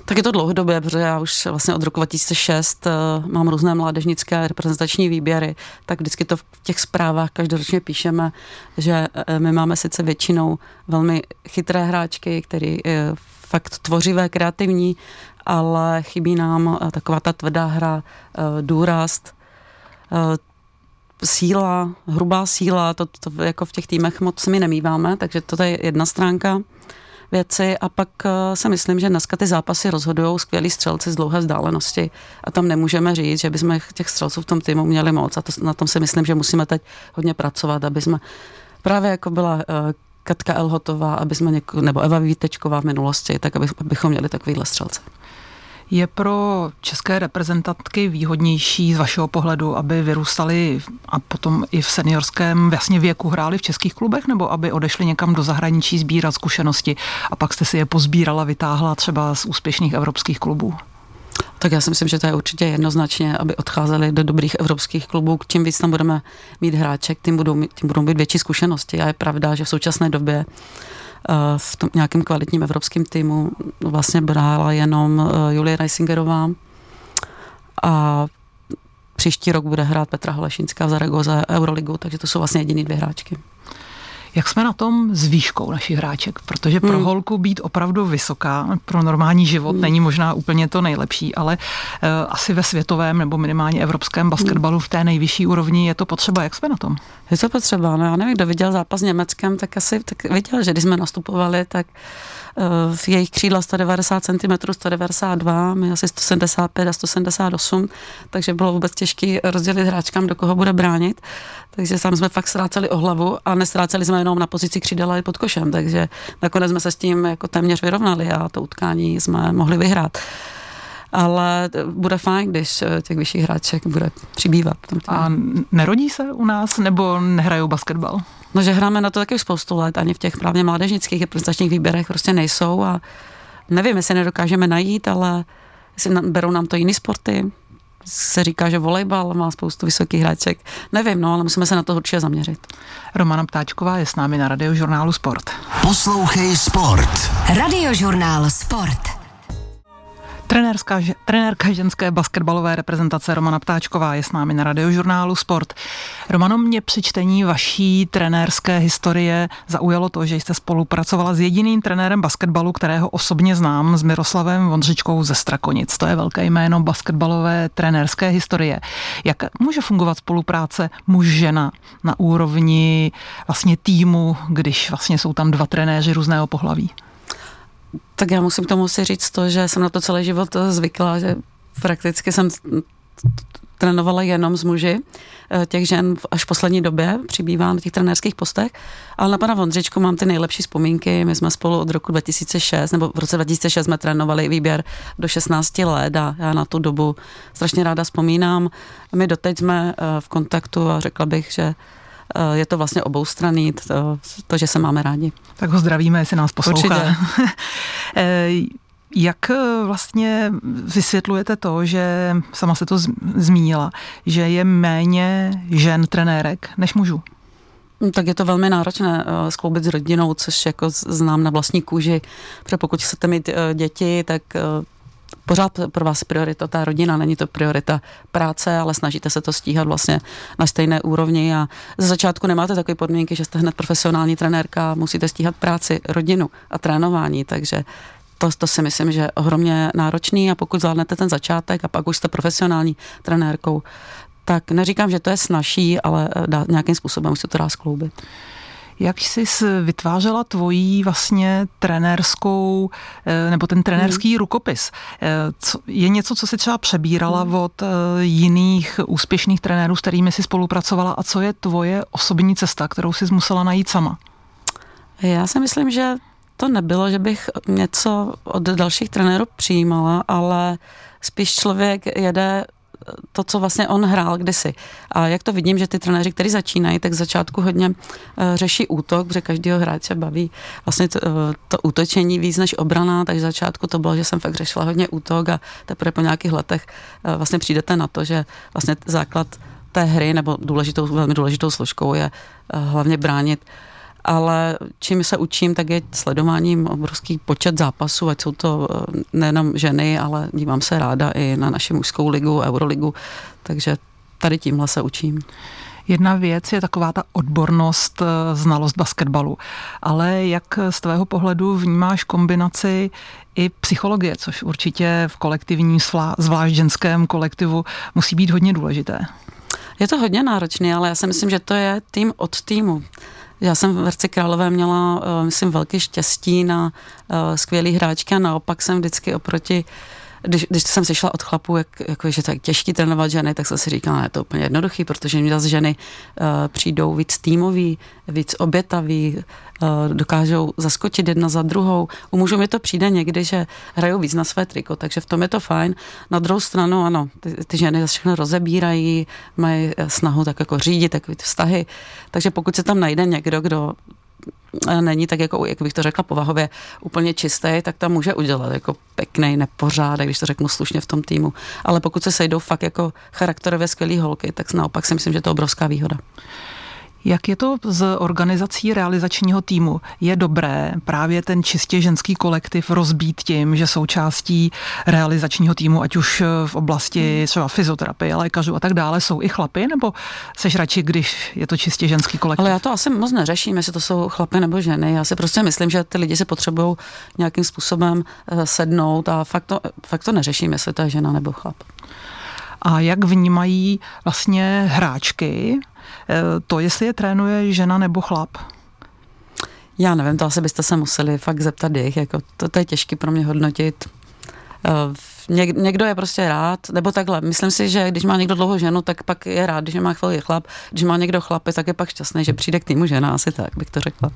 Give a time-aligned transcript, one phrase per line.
[0.07, 3.75] Tak je to dlouhodobě, protože já už vlastně od roku 2006 uh, eh, mám různé
[3.75, 5.56] mládežnické reprezentační výběry,
[5.86, 8.31] tak vždycky to v těch zprávách každoročně píšeme,
[8.77, 14.96] že uh, my máme sice většinou velmi chytré hráčky, které uh, fakt tvořivé, kreativní,
[15.46, 18.03] ale chybí nám taková ta tvrdá hra,
[18.62, 19.22] důraz,
[21.24, 25.79] síla, hrubá síla, to, to jako v těch týmech moc my nemýváme, takže to je
[25.86, 26.62] jedna stránka
[27.31, 31.39] věci a pak eh, si myslím, že dneska ty zápasy rozhodují skvělí střelci z dlouhé
[31.39, 32.12] vzdálenosti
[32.43, 35.51] a tam nemůžeme říct, že bychom těch střelců v tom týmu měli moc a to,
[35.62, 36.81] na tom si myslím, že musíme teď
[37.13, 38.17] hodně pracovat, aby jsme
[38.81, 39.93] právě jako byla eh,
[40.24, 44.65] Katka Elhotová, aby jsme něko, nebo Eva Vítečková v minulosti, tak aby, abychom měli takovýhle
[44.65, 45.01] střelce.
[45.91, 52.70] Je pro české reprezentantky výhodnější z vašeho pohledu, aby vyrůstali a potom i v seniorském
[52.70, 56.96] vlastně věku hráli v českých klubech, nebo aby odešli někam do zahraničí sbírat zkušenosti
[57.32, 60.74] a pak jste si je pozbírala, vytáhla třeba z úspěšných evropských klubů?
[61.60, 65.39] Tak já si myslím, že to je určitě jednoznačně, aby odcházeli do dobrých evropských klubů.
[65.48, 66.22] Čím víc tam budeme
[66.62, 69.01] mít hráček, tím budou, mít, tím budou mít větší zkušenosti.
[69.01, 70.46] A je pravda, že v současné době
[71.57, 73.51] v tom nějakém kvalitním evropském týmu
[73.83, 76.50] vlastně brála jenom eh, Julie Reisingerová
[77.83, 78.25] a
[79.15, 82.97] příští rok bude hrát Petra Holešínská v Zaragoze Euroligu, takže to jsou vlastně jediný dvě
[82.97, 83.38] hráčky.
[84.38, 86.39] Jak jsme na tom s výškou našich hráček?
[86.46, 87.03] Protože pro hmm.
[87.03, 89.82] holku být opravdu vysoká, pro normální život hmm.
[89.82, 94.89] není možná úplně to nejlepší, ale uh, asi ve světovém nebo minimálně evropském basketbalu v
[94.89, 96.44] té nejvyšší úrovni je to potřeba.
[96.44, 96.96] Jak jsme na tom?
[97.32, 100.63] Je to potřeba, no já nevím, kdo viděl zápas s Německem, tak asi tak viděl,
[100.63, 101.88] že když jsme nastupovali, tak
[102.96, 107.89] v jejich křídla 190 cm, 192, my asi 175 a 178,
[108.29, 111.22] takže bylo vůbec těžké rozdělit hráčkám, do koho bude bránit.
[111.77, 115.22] Takže tam jsme fakt ztráceli o hlavu a nestráceli jsme jenom na pozici křídela i
[115.22, 116.10] pod košem, takže
[116.41, 120.17] nakonec jsme se s tím jako téměř vyrovnali a to utkání jsme mohli vyhrát
[121.12, 124.77] ale bude fajn, když těch vyšších hráček bude přibývat.
[125.07, 125.31] A
[125.72, 128.19] nerodí se u nás nebo nehrajou basketbal?
[128.53, 132.07] No, že hráme na to taky spoustu let, ani v těch právě mládežnických reprezentačních výběrech
[132.07, 133.01] prostě nejsou a
[133.69, 135.46] nevím, jestli nedokážeme najít, ale
[135.93, 137.51] jestli berou nám to jiný sporty,
[138.07, 140.59] se říká, že volejbal má spoustu vysokých hráček.
[140.91, 142.67] Nevím, no, ale musíme se na to určitě zaměřit.
[143.15, 145.49] Romana Ptáčková je s námi na radiožurnálu Sport.
[145.81, 147.31] Poslouchej Sport.
[147.55, 149.06] Radiožurnál Sport.
[150.48, 155.74] Trenérská, trenérka ženské basketbalové reprezentace Romana Ptáčková je s námi na radiožurnálu Sport.
[156.30, 162.22] Romano, mě při čtení vaší trenérské historie zaujalo to, že jste spolupracovala s jediným trenérem
[162.22, 165.98] basketbalu, kterého osobně znám, s Miroslavem Vondřičkou ze Strakonic.
[165.98, 168.80] To je velké jméno basketbalové trenérské historie.
[169.25, 171.72] Jak může fungovat spolupráce muž-žena
[172.04, 173.12] na úrovni
[173.48, 176.92] vlastně týmu, když vlastně jsou tam dva trenéři různého pohlaví?
[178.19, 181.36] Tak já musím tomu si říct to, že jsem na to celý život zvykla, že
[181.81, 182.50] prakticky jsem
[183.77, 185.00] trénovala jenom s muži,
[185.51, 188.71] eh, těch žen až v poslední době přibývá na těch trenérských postech,
[189.17, 193.12] ale na pana Vondřičku mám ty nejlepší vzpomínky, my jsme spolu od roku 2006, nebo
[193.15, 194.83] v roce 2006 jsme trénovali výběr
[195.19, 197.15] do 16 let a já na tu dobu
[197.53, 198.69] strašně ráda vzpomínám.
[199.15, 201.74] My doteď jsme eh, v kontaktu a řekla bych, že Eh,
[202.53, 205.31] je to vlastně oboustranný, to, to, že se máme rádi.
[205.55, 207.15] Tak ho zdravíme, jestli nás poslouchá.
[208.15, 208.50] Eh,
[209.15, 210.51] jak eh, vlastně
[210.84, 212.98] vysvětlujete to, že sama se to
[213.36, 213.91] zmínila,
[214.25, 217.22] že je méně žen trenérek než mužů?
[218.01, 222.22] Hm, tak je to velmi náročné skloubit s rodinou, což jako znám na vlastní kůži,
[222.63, 224.41] protože pokud chcete mít děti, tak
[225.46, 229.88] pořád pro vás priorita ta rodina, není to priorita práce, ale snažíte se to stíhat
[229.88, 230.19] vlastně
[230.60, 231.67] na stejné úrovni a
[231.98, 236.77] ze začátku nemáte takové podmínky, že jste hned profesionální trenérka, musíte stíhat práci, rodinu a
[236.77, 237.84] trénování, takže
[238.38, 242.07] to, to si myslím, že je ohromně náročný a pokud zvládnete ten začátek a pak
[242.07, 243.84] už jste profesionální trenérkou,
[244.46, 248.13] tak neříkám, že to je snažší, ale dá, nějakým způsobem se to dá skloubit.
[249.00, 249.44] Jak jsi
[249.84, 252.89] vytvářela tvojí vlastně trenérskou,
[253.25, 254.38] eh, nebo ten trenérský hmm.
[254.38, 254.92] rukopis?
[255.22, 255.27] Eh,
[255.88, 257.56] je něco, co si třeba přebírala hmm.
[257.56, 257.86] od eh,
[258.20, 263.25] jiných úspěšných trenérů, s kterými jsi spolupracovala a co je tvoje osobní cesta, kterou jsi
[263.32, 264.18] musela najít sama?
[265.22, 266.16] Já si myslím, že
[266.58, 270.77] to nebylo, že bych něco od dalších trenérů přijímala, ale
[271.22, 272.66] spíš člověk jede
[273.31, 274.73] to, co vlastně on hrál kdysi.
[275.11, 277.93] A jak to vidím, že ty trenéři, kteří začínají, tak z začátku hodně uh,
[278.55, 280.51] řeší útok, protože každého hráče baví
[280.85, 281.31] vlastně to, uh,
[281.67, 285.07] to útočení víc než obrana, takže z začátku to bylo, že jsem fakt řešila hodně
[285.07, 286.87] útok a teprve po nějakých letech
[287.25, 289.47] uh, vlastně přijdete na to, že vlastně základ
[289.91, 292.31] té hry nebo důležitou, velmi důležitou složkou je
[292.73, 293.97] hlavně bránit uh,
[294.27, 299.77] ale čím se učím, tak je sledováním obrovský počet zápasů, ať jsou to eh, nejenom
[299.77, 303.13] ženy, ale dívám se ráda i na naši mužskou ligu, Euroligu,
[303.63, 303.98] takže
[304.38, 305.39] tady tímhle se učím.
[306.07, 309.57] Jedna věc je taková ta odbornost, eh, znalost basketbalu,
[310.01, 313.12] ale jak z tvého pohledu vnímáš kombinaci
[313.55, 316.00] i psychologie, což určitě v kolektivním,
[316.38, 319.19] zvlášť ženském kolektivu, musí být hodně důležité.
[320.00, 323.03] Je to hodně náročné, ale já si myslím, že to je tým od týmu.
[323.61, 328.39] Já jsem v Hradci Králové měla, uh, myslím, velké štěstí na uh, skvělý hráčky a
[328.39, 329.85] naopak jsem vždycky oproti
[330.41, 333.77] když, když jsem sešla od chlapů, jak, jako, že je těžký trénovat ženy, tak jsem
[333.77, 338.56] si říkala, je to úplně jednoduchý, protože mi zase ženy uh, přijdou víc týmový, víc
[338.60, 339.44] obětavý,
[339.82, 342.08] uh, dokážou zaskočit jedna za druhou.
[342.32, 345.41] U mužů mi to přijde někdy, že hrajou víc na své triko, takže v tom
[345.41, 345.96] je to fajn.
[346.32, 349.27] Na druhou stranu, ano, ty, ty ženy zase všechno rozebírají,
[349.58, 351.86] mají snahu tak jako řídit takové vztahy,
[352.32, 353.94] takže pokud se tam najde někdo, kdo
[355.01, 356.70] není tak jako, jak bych to řekla povahově,
[357.01, 361.22] úplně čistý, tak tam může udělat jako pěkný nepořádek, když to řeknu slušně v tom
[361.22, 361.53] týmu.
[361.86, 365.50] Ale pokud se sejdou fakt jako charakterově skvělý holky, tak naopak si myslím, že to
[365.50, 366.17] je obrovská výhoda.
[367.25, 370.01] Jak je to s organizací realizačního týmu?
[370.21, 374.71] Je dobré právě ten čistě ženský kolektiv rozbít tím, že součástí
[375.07, 379.88] realizačního týmu, ať už v oblasti třeba fyzioterapie, lékařů a tak dále, jsou i chlapy,
[379.88, 380.13] nebo
[380.57, 382.59] seš radši, když je to čistě ženský kolektiv?
[382.59, 385.13] Ale já to asi moc neřeším, jestli to jsou chlapy nebo ženy.
[385.13, 386.95] Já si prostě myslím, že ty lidi se potřebují
[387.38, 391.51] nějakým způsobem eh, sednout a fakt to, fakt to neřeším, jestli to je žena nebo
[391.51, 391.75] chlap.
[392.81, 395.79] A jak vnímají vlastně hráčky
[396.67, 398.50] to, jestli je trénuje žena nebo chlap?
[399.98, 403.15] Já nevím, to asi byste se museli fakt zeptat jich, jako to, to je těžké
[403.15, 404.10] pro mě hodnotit.
[405.50, 409.01] Něk, někdo je prostě rád, nebo takhle, myslím si, že když má někdo dlouho ženu,
[409.01, 412.10] tak pak je rád, když má chvíli chlap, když má někdo chlapy, tak je pak
[412.10, 414.32] šťastný, že přijde k týmu žena, asi tak bych to řekla.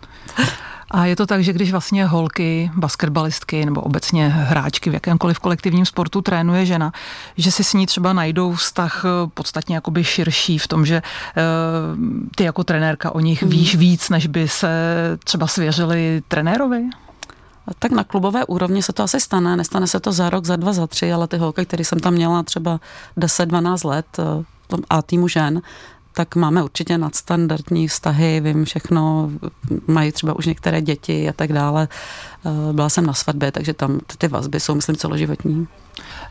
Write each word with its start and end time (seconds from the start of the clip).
A 0.92 1.06
je 1.06 1.16
to 1.16 1.26
tak, 1.26 1.44
že 1.44 1.54
když 1.54 1.72
vlastně 1.72 2.06
holky, 2.06 2.72
basketbalistky 2.76 3.66
nebo 3.66 3.82
obecně 3.82 4.28
hráčky 4.28 4.90
v 4.90 4.94
jakémkoliv 4.94 5.40
kolektivním 5.40 5.86
sportu 5.86 6.22
trénuje 6.22 6.66
žena, 6.66 6.92
že 7.38 7.52
si 7.52 7.64
s 7.64 7.74
ní 7.74 7.86
třeba 7.86 8.14
najdou 8.14 8.54
vztah 8.54 9.06
eh, 9.06 9.30
podstatně 9.34 9.76
jakoby 9.76 10.04
širší 10.04 10.58
v 10.58 10.68
tom, 10.68 10.86
že 10.86 10.96
eh, 10.96 11.42
ty 12.36 12.44
jako 12.44 12.64
trenérka 12.64 13.16
o 13.16 13.20
nich 13.20 13.42
hmm. 13.42 13.52
víš 13.52 13.76
víc, 13.76 14.10
než 14.10 14.28
by 14.28 14.48
se 14.48 14.70
třeba 15.24 15.48
svěřili 15.48 16.22
trenérovi? 16.28 16.84
Tak 17.80 17.92
na 17.92 18.04
klubové 18.04 18.46
úrovni 18.46 18.84
se 18.84 18.94
to 18.94 19.04
asi 19.04 19.20
stane, 19.20 19.56
nestane 19.58 19.88
se 19.88 20.00
to 20.00 20.12
za 20.12 20.30
rok, 20.30 20.46
za 20.46 20.56
dva, 20.56 20.74
za 20.74 20.88
tři, 20.88 21.14
ale 21.14 21.28
ty 21.28 21.38
holky, 21.38 21.66
které 21.66 21.84
jsem 21.84 22.00
tam 22.00 22.14
měla 22.14 22.44
třeba 22.44 22.80
10-12 23.18 23.90
let 23.90 24.06
eh, 24.20 24.78
a 24.90 25.02
týmu 25.02 25.28
žen, 25.28 25.62
tak 26.14 26.36
máme 26.36 26.64
určitě 26.64 26.98
nadstandardní 26.98 27.88
vztahy, 27.88 28.42
vím 28.42 28.66
všechno, 28.66 29.30
mají 29.88 30.12
třeba 30.12 30.34
už 30.34 30.46
některé 30.46 30.82
děti 30.82 31.30
a 31.30 31.34
tak 31.34 31.54
dále. 31.54 31.88
Eh, 32.46 32.74
byla 32.74 32.90
jsem 32.90 33.06
na 33.06 33.14
svatbě, 33.14 33.52
takže 33.52 33.74
tam 33.74 34.00
ty 34.18 34.28
vazby 34.28 34.60
jsou, 34.60 34.76
myslím, 34.76 34.96
celoživotní. 34.96 35.68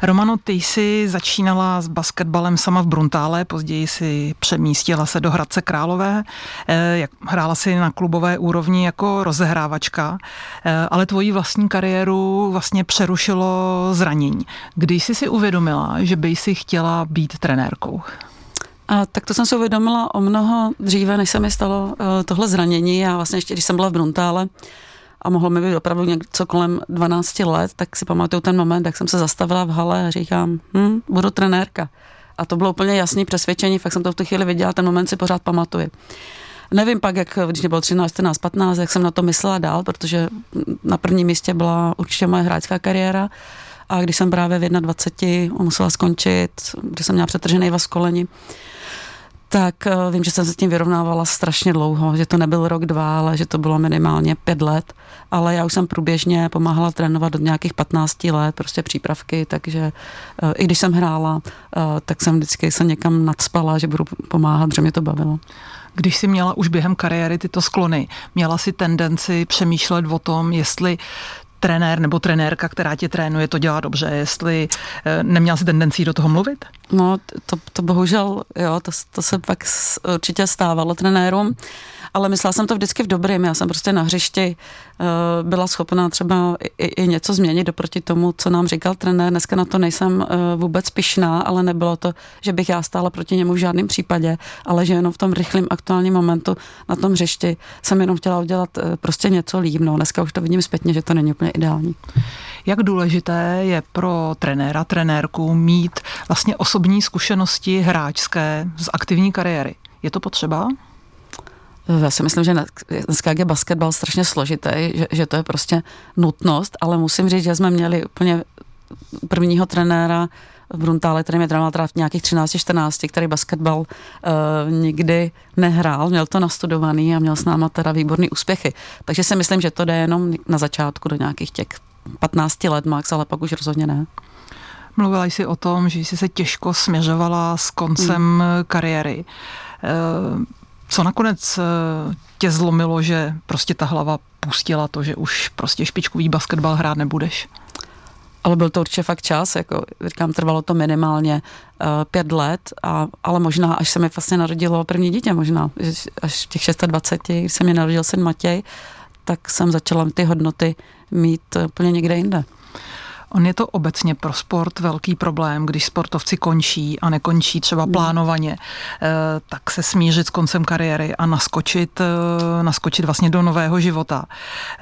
Romano, 0.03 0.37
ty 0.45 0.53
jsi 0.53 1.09
začínala 1.09 1.81
s 1.81 1.89
basketbalem 1.89 2.57
sama 2.57 2.83
v 2.83 2.87
Bruntále, 2.87 3.45
později 3.45 3.87
si 3.87 4.35
přemístila 4.39 5.07
se 5.07 5.21
do 5.21 5.31
Hradce 5.31 5.63
Králové, 5.63 6.23
eh, 6.69 7.09
hrála 7.29 7.55
si 7.55 7.75
na 7.75 7.91
klubové 7.91 8.39
úrovni 8.39 8.85
jako 8.85 9.25
rozehrávačka, 9.25 10.19
eh, 10.65 10.89
ale 10.91 11.07
tvoji 11.07 11.33
vlastní 11.33 11.69
kariéru 11.69 12.49
vlastně 12.53 12.85
přerušilo 12.85 13.89
zranění. 13.93 14.47
Když 14.75 15.05
jsi 15.05 15.15
si 15.15 15.29
uvědomila, 15.29 15.97
že 15.99 16.17
by 16.17 16.37
si 16.37 16.55
chtěla 16.55 17.07
být 17.11 17.39
trenérkou? 17.39 18.03
A 18.90 19.06
tak 19.06 19.26
to 19.26 19.35
jsem 19.35 19.47
si 19.47 19.56
uvědomila 19.56 20.14
o 20.14 20.20
mnoho 20.20 20.73
dříve, 20.78 21.16
než 21.16 21.30
se 21.30 21.40
mi 21.40 21.50
stalo 21.50 21.85
uh, 21.87 22.06
tohle 22.25 22.49
zranění. 22.49 22.99
Já 22.99 23.16
vlastně 23.16 23.37
ještě, 23.37 23.54
když 23.54 23.64
jsem 23.64 23.76
byla 23.76 23.88
v 23.88 23.92
Bruntále 23.92 24.49
a 25.23 25.30
mohlo 25.30 25.50
mi 25.50 25.61
být 25.61 25.76
opravdu 25.76 26.04
něco 26.04 26.47
kolem 26.47 26.80
12 26.88 27.38
let, 27.38 27.73
tak 27.76 27.97
si 27.97 28.04
pamatuju 28.04 28.40
ten 28.40 28.56
moment, 28.56 28.87
jak 28.87 28.97
jsem 28.97 29.09
se 29.09 29.18
zastavila 29.18 29.64
v 29.64 29.70
hale 29.70 30.06
a 30.06 30.11
říkám, 30.11 30.61
hm, 30.75 31.00
budu 31.09 31.30
trenérka. 31.30 31.88
A 32.38 32.47
to 32.47 32.56
bylo 32.56 32.70
úplně 32.70 32.97
jasný 32.97 33.25
přesvědčení, 33.25 33.78
fakt 33.78 33.92
jsem 33.92 34.02
to 34.02 34.12
v 34.12 34.14
tu 34.14 34.25
chvíli 34.25 34.44
viděla, 34.44 34.73
ten 34.73 34.85
moment 34.85 35.06
si 35.06 35.16
pořád 35.16 35.42
pamatuju. 35.42 35.88
Nevím 36.70 37.00
pak, 37.00 37.16
jak, 37.16 37.38
když 37.47 37.62
mě 37.62 37.68
bylo 37.68 37.80
13, 37.80 38.12
14, 38.12 38.38
15, 38.38 38.78
jak 38.78 38.90
jsem 38.90 39.02
na 39.02 39.11
to 39.11 39.23
myslela 39.23 39.59
dál, 39.59 39.82
protože 39.82 40.28
na 40.85 40.99
prvním 40.99 41.26
místě 41.26 41.54
byla 41.54 41.94
určitě 41.97 42.26
moje 42.26 42.42
hráčská 42.42 42.78
kariéra. 42.78 43.30
A 43.90 44.00
když 44.00 44.16
jsem 44.16 44.30
právě 44.30 44.59
v 44.59 44.68
21 44.68 45.56
musela 45.64 45.90
skončit, 45.90 46.50
když 46.82 47.06
jsem 47.06 47.14
měla 47.14 47.26
přetržený 47.26 47.70
vás 47.70 47.87
koleni, 47.87 48.26
tak 49.49 49.87
eh, 49.87 49.94
vím, 50.11 50.25
že 50.25 50.30
jsem 50.30 50.44
se 50.44 50.52
s 50.52 50.56
tím 50.56 50.70
vyrovnávala 50.70 51.25
strašně 51.25 51.73
dlouho, 51.73 52.16
že 52.16 52.26
to 52.26 52.38
nebyl 52.38 52.68
rok, 52.68 52.87
dva, 52.87 53.18
ale 53.18 53.37
že 53.37 53.47
to 53.47 53.59
bylo 53.59 53.78
minimálně 53.78 54.35
pět 54.35 54.62
let. 54.62 54.92
Ale 55.30 55.54
já 55.54 55.64
už 55.64 55.73
jsem 55.73 55.87
průběžně 55.87 56.49
pomáhala 56.49 56.90
trénovat 56.90 57.35
od 57.35 57.40
nějakých 57.40 57.75
15 57.75 58.25
let, 58.25 58.54
prostě 58.54 58.82
přípravky, 58.82 59.47
takže 59.47 59.92
eh, 60.42 60.52
i 60.52 60.64
když 60.64 60.78
jsem 60.78 60.92
hrála, 60.92 61.42
eh, 61.44 61.80
tak 62.04 62.23
jsem 62.23 62.37
vždycky 62.37 62.70
se 62.70 62.85
někam 62.85 63.25
nadspala, 63.25 63.78
že 63.78 63.87
budu 63.87 64.04
pomáhat, 64.28 64.75
že 64.75 64.82
mě 64.82 64.92
to 64.92 65.02
bavilo. 65.02 65.38
Když 65.94 66.16
jsi 66.16 66.26
měla 66.26 66.56
už 66.56 66.68
během 66.68 66.94
kariéry 66.94 67.38
tyto 67.38 67.62
sklony, 67.62 68.09
měla 68.35 68.59
si 68.59 68.73
tendenci 68.73 69.44
přemýšlet 69.44 70.06
o 70.06 70.18
tom, 70.18 70.52
jestli 70.52 70.99
trenér 71.61 72.00
nebo 72.00 72.19
trenérka, 72.19 72.69
která 72.69 72.97
tě 72.97 73.09
trénuje, 73.09 73.49
to 73.49 73.59
dělá 73.59 73.81
dobře, 73.81 74.11
jestli 74.12 74.68
neměla 75.23 75.57
si 75.57 75.64
tendenci 75.64 76.05
do 76.05 76.12
toho 76.12 76.29
mluvit? 76.29 76.64
No, 76.92 77.18
to, 77.46 77.57
to 77.73 77.83
bohužel, 77.83 78.42
jo, 78.57 78.81
to, 78.81 78.90
to 79.12 79.23
se 79.23 79.38
pak 79.38 79.64
určitě 80.14 80.46
stávalo 80.46 80.94
trenérům, 80.94 81.57
ale 82.14 82.29
myslela 82.29 82.53
jsem 82.53 82.66
to 82.66 82.75
vždycky 82.75 83.03
v 83.03 83.07
dobrém. 83.07 83.44
Já 83.44 83.55
jsem 83.55 83.68
prostě 83.68 83.92
na 83.92 84.03
hřišti 84.03 84.57
uh, 85.01 85.07
byla 85.49 85.66
schopná 85.66 86.09
třeba 86.09 86.57
i, 86.79 86.87
i 86.87 87.09
něco 87.09 87.35
změnit 87.35 87.64
doproti 87.64 88.01
tomu, 88.01 88.35
co 88.37 88.51
nám 88.51 88.66
říkal 88.66 88.94
trenér. 88.94 89.31
Dneska 89.31 89.57
na 89.57 89.64
to 89.64 89.79
nejsem 89.79 90.16
uh, 90.16 90.61
vůbec 90.61 90.90
pišná, 90.90 91.40
ale 91.40 91.62
nebylo 91.62 91.96
to, 91.96 92.12
že 92.40 92.53
bych 92.53 92.68
já 92.68 92.83
stála 92.83 93.11
proti 93.11 93.37
němu 93.37 93.53
v 93.53 93.57
žádném 93.57 93.87
případě, 93.87 94.38
ale 94.66 94.87
že 94.87 94.94
jenom 94.94 95.12
v 95.12 95.18
tom 95.18 95.33
rychlém 95.33 95.66
aktuálním 95.70 96.14
momentu 96.14 96.57
na 96.88 96.96
tom 96.96 97.12
hřišti 97.12 97.57
jsem 97.83 98.01
jenom 98.01 98.16
chtěla 98.16 98.38
udělat 98.38 98.79
uh, 98.79 98.96
prostě 98.96 99.31
něco 99.31 99.59
líp. 99.59 99.81
No, 99.81 99.96
dneska 99.96 100.23
už 100.23 100.33
to 100.33 100.40
vidím 100.40 100.62
zpětně, 100.62 100.92
že 100.92 101.03
to 101.03 101.14
není 101.14 101.31
úplně 101.33 101.51
ideální. 101.51 101.94
Jak 102.66 102.83
důležité 102.83 103.59
je 103.62 103.83
pro 103.92 104.37
trenéra, 104.38 104.85
trenérku 104.85 105.55
mít 105.55 106.01
vlastně 106.29 106.57
osobní 106.57 107.03
zkušenosti 107.03 107.81
hráčské 107.81 108.66
z 108.77 108.88
aktivní 108.92 109.33
kariéry? 109.33 109.75
Je 110.03 110.11
to 110.11 110.20
potřeba? 110.20 110.68
Já 111.98 112.11
si 112.11 112.22
myslím, 112.22 112.44
že 112.44 112.55
dneska 113.07 113.35
je 113.38 113.44
basketbal 113.44 113.92
strašně 113.92 114.24
složitý, 114.24 114.92
že, 114.94 115.07
že 115.11 115.26
to 115.26 115.37
je 115.37 115.42
prostě 115.42 115.83
nutnost, 116.16 116.76
ale 116.81 116.98
musím 116.98 117.29
říct, 117.29 117.44
že 117.44 117.57
jsme 117.57 117.70
měli 117.70 118.05
úplně 118.05 118.44
prvního 119.29 119.66
trenéra 119.66 120.29
v 120.72 120.79
Bruntále, 120.79 121.22
který 121.22 121.38
mě 121.38 121.48
trénoval 121.48 121.70
teda 121.70 121.87
v 121.87 121.94
nějakých 121.94 122.22
13-14, 122.22 123.09
který 123.09 123.26
basketbal 123.26 123.79
uh, 123.79 123.87
nikdy 124.70 125.31
nehrál, 125.57 126.11
měl 126.11 126.26
to 126.26 126.40
nastudovaný 126.40 127.16
a 127.16 127.18
měl 127.18 127.37
s 127.37 127.44
náma 127.44 127.68
teda 127.68 127.92
výborný 127.92 128.31
úspěchy. 128.31 128.74
Takže 129.05 129.24
si 129.24 129.37
myslím, 129.37 129.61
že 129.61 129.70
to 129.70 129.85
jde 129.85 129.96
jenom 129.96 130.33
na 130.48 130.59
začátku 130.59 131.09
do 131.09 131.16
nějakých 131.16 131.50
těch 131.50 131.66
15 132.18 132.64
let 132.64 132.87
max, 132.87 133.12
ale 133.12 133.24
pak 133.24 133.42
už 133.42 133.53
rozhodně 133.53 133.87
ne. 133.87 134.07
Mluvila 134.96 135.24
jsi 135.24 135.46
o 135.46 135.57
tom, 135.57 135.88
že 135.88 136.00
jsi 136.00 136.16
se 136.16 136.29
těžko 136.29 136.74
směřovala 136.74 137.57
s 137.57 137.70
koncem 137.70 138.16
hmm. 138.16 138.42
kariéry. 138.66 139.24
Eh, 139.85 140.60
co 140.90 141.05
nakonec 141.05 141.59
eh, 141.59 142.14
tě 142.38 142.50
zlomilo, 142.50 143.03
že 143.03 143.35
prostě 143.46 143.74
ta 143.74 143.85
hlava 143.87 144.18
pustila 144.40 144.88
to, 144.88 145.03
že 145.03 145.16
už 145.16 145.48
prostě 145.48 145.87
špičkový 145.87 146.29
basketbal 146.29 146.74
hrát 146.74 146.98
nebudeš? 146.98 147.48
Ale 148.44 148.57
byl 148.57 148.70
to 148.70 148.81
určitě 148.81 149.03
fakt 149.03 149.22
čas, 149.22 149.57
jako 149.57 149.85
říkám, 150.07 150.33
trvalo 150.33 150.62
to 150.62 150.74
minimálně 150.74 151.42
uh, 151.81 151.87
pět 152.11 152.33
let, 152.33 152.61
a, 152.83 153.07
ale 153.24 153.40
možná 153.40 153.74
až 153.74 153.90
se 153.90 153.98
mi 153.98 154.11
vlastně 154.16 154.37
narodilo 154.37 154.85
první 154.85 155.11
dítě, 155.11 155.33
možná 155.33 155.70
až 156.22 156.46
v 156.46 156.48
těch 156.48 156.62
26, 156.87 157.40
když 157.40 157.53
se 157.53 157.64
mi 157.64 157.74
narodil 157.74 158.05
syn 158.05 158.22
Matěj, 158.22 158.62
tak 159.24 159.50
jsem 159.50 159.72
začala 159.72 160.07
ty 160.14 160.24
hodnoty 160.24 160.74
mít 161.11 161.57
úplně 161.66 161.92
někde 161.92 162.16
jinde. 162.16 162.44
On 163.33 163.47
je 163.47 163.55
to 163.55 163.66
obecně 163.66 164.14
pro 164.14 164.33
sport 164.33 164.81
velký 164.81 165.14
problém, 165.14 165.66
když 165.66 165.85
sportovci 165.85 166.37
končí 166.37 167.01
a 167.01 167.11
nekončí 167.11 167.61
třeba 167.61 167.83
hmm. 167.83 167.93
plánovaně, 167.93 168.57
eh, 169.03 169.09
tak 169.49 169.71
se 169.71 169.83
smířit 169.83 170.27
s 170.27 170.31
koncem 170.31 170.64
kariéry 170.64 171.16
a 171.16 171.27
naskočit, 171.27 172.01
eh, 172.01 172.62
naskočit 172.62 173.05
vlastně 173.05 173.31
do 173.31 173.43
nového 173.43 173.81
života. 173.81 174.25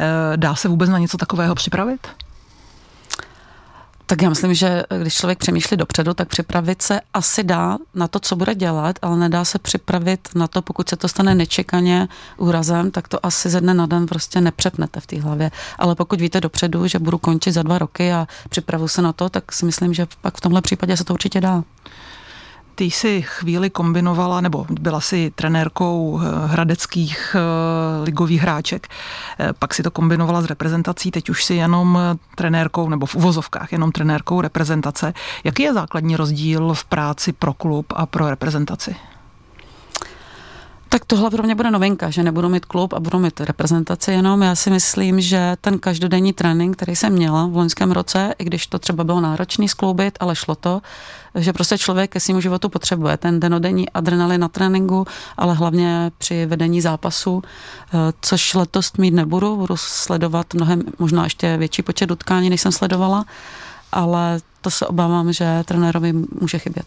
Eh, 0.01 0.37
dá 0.37 0.55
se 0.55 0.69
vůbec 0.69 0.91
na 0.91 0.99
něco 0.99 1.17
takového 1.17 1.55
připravit? 1.55 2.09
Tak 4.11 4.23
já 4.23 4.29
myslím, 4.29 4.55
že 4.55 4.83
když 5.03 5.15
člověk 5.15 5.39
přemýšlí 5.39 5.77
dopředu, 5.77 6.15
tak 6.15 6.29
připravit 6.29 6.83
se 6.83 7.01
asi 7.15 7.45
dá 7.45 7.79
na 7.95 8.09
to, 8.09 8.21
co 8.21 8.37
bude 8.37 8.55
dělat, 8.55 8.97
ale 9.03 9.17
nedá 9.17 9.45
se 9.45 9.59
připravit 9.59 10.29
na 10.35 10.49
to, 10.49 10.63
pokud 10.63 10.89
se 10.89 10.97
to 10.97 11.09
stane 11.09 11.35
nečekaně 11.35 12.09
úrazem, 12.37 12.91
tak 12.91 13.09
to 13.09 13.27
asi 13.27 13.51
ze 13.51 13.61
dne 13.61 13.75
na 13.75 13.87
den 13.87 14.07
prostě 14.07 14.41
nepřepnete 14.41 15.01
v 15.01 15.07
té 15.07 15.21
hlavě. 15.21 15.51
Ale 15.79 15.95
pokud 15.95 16.21
víte 16.21 16.41
dopředu, 16.41 16.87
že 16.87 16.99
budu 16.99 17.19
končit 17.19 17.53
za 17.53 17.63
dva 17.63 17.79
roky 17.79 18.13
a 18.13 18.29
připravu 18.49 18.89
se 18.89 19.03
na 19.03 19.13
to, 19.13 19.29
tak 19.29 19.53
si 19.53 19.65
myslím, 19.65 19.95
že 19.95 20.07
pak 20.21 20.37
v 20.37 20.41
tomhle 20.41 20.63
případě 20.63 20.97
se 20.97 21.05
to 21.05 21.15
určitě 21.15 21.41
dá. 21.41 21.65
Ty 22.79 22.85
jsi 22.85 23.23
chvíli 23.23 23.71
kombinovala, 23.71 24.41
nebo 24.41 24.67
byla 24.71 25.01
si 25.01 25.33
trenérkou 25.35 26.21
eh, 26.21 26.47
hradeckých 26.47 27.37
eh, 27.39 28.05
ligových 28.05 28.41
hráček, 28.41 28.89
eh, 29.39 29.53
pak 29.59 29.75
si 29.75 29.83
to 29.83 29.91
kombinovala 29.91 30.43
s 30.43 30.45
reprezentací, 30.45 31.11
teď 31.11 31.31
už 31.31 31.45
si 31.45 31.55
jenom 31.55 31.99
trenérkou, 32.35 32.89
nebo 32.89 33.07
v 33.07 33.15
uvozovkách 33.15 33.73
jenom 33.73 33.93
trenérkou 33.93 34.41
reprezentace. 34.41 35.15
Jaký 35.45 35.63
je 35.63 35.75
základní 35.75 36.17
rozdíl 36.17 36.75
v 36.75 36.85
práci 36.85 37.33
pro 37.33 37.53
klub 37.53 37.93
a 37.97 38.07
pro 38.07 38.31
reprezentaci? 38.31 38.97
Tak 40.91 41.05
tohle 41.05 41.31
pro 41.31 41.43
mě 41.43 41.55
bude 41.55 41.71
novinka, 41.71 42.11
že 42.11 42.23
nebudu 42.23 42.49
mít 42.49 42.65
klub 42.65 42.93
a 42.93 43.01
budu 43.01 43.19
mít 43.19 43.41
reprezentaci 43.41 44.13
jenom. 44.13 44.43
Já 44.43 44.55
si 44.55 44.71
myslím, 44.71 45.21
že 45.21 45.57
ten 45.61 45.79
každodenní 45.79 46.33
trénink, 46.33 46.77
který 46.77 46.97
jsem 46.97 47.13
měla 47.13 47.47
v 47.47 47.57
loňském 47.57 47.93
roce, 47.93 48.35
i 48.39 48.45
když 48.45 48.67
to 48.67 48.79
třeba 48.79 49.05
bylo 49.05 49.21
náročný 49.21 49.69
skloubit, 49.69 50.19
ale 50.21 50.37
šlo 50.37 50.55
to, 50.55 50.81
že 51.35 51.53
prostě 51.53 51.79
člověk 51.79 52.11
ke 52.11 52.21
svému 52.21 52.41
životu 52.41 52.69
potřebuje 52.69 53.17
ten 53.17 53.41
denodenní 53.41 53.91
adrenalin 53.91 54.41
na 54.41 54.49
tréninku, 54.49 55.07
ale 55.37 55.55
hlavně 55.55 56.11
při 56.19 56.47
vedení 56.47 56.81
zápasu, 56.81 57.43
eh, 57.43 57.97
což 58.21 58.55
letos 58.55 58.93
mít 58.93 59.15
nebudu, 59.15 59.57
budu 59.57 59.77
sledovat 59.77 60.55
mnohem, 60.55 60.83
možná 60.99 61.25
ještě 61.25 61.57
větší 61.57 61.83
počet 61.83 62.11
utkání, 62.11 62.51
než 62.51 62.61
jsem 62.61 62.73
sledovala, 62.73 63.25
ale 63.93 64.41
to 64.61 64.71
se 64.71 64.87
obávám, 64.87 65.33
že 65.33 65.65
trenérovi 65.65 66.13
může 66.41 66.59
chybět. 66.59 66.87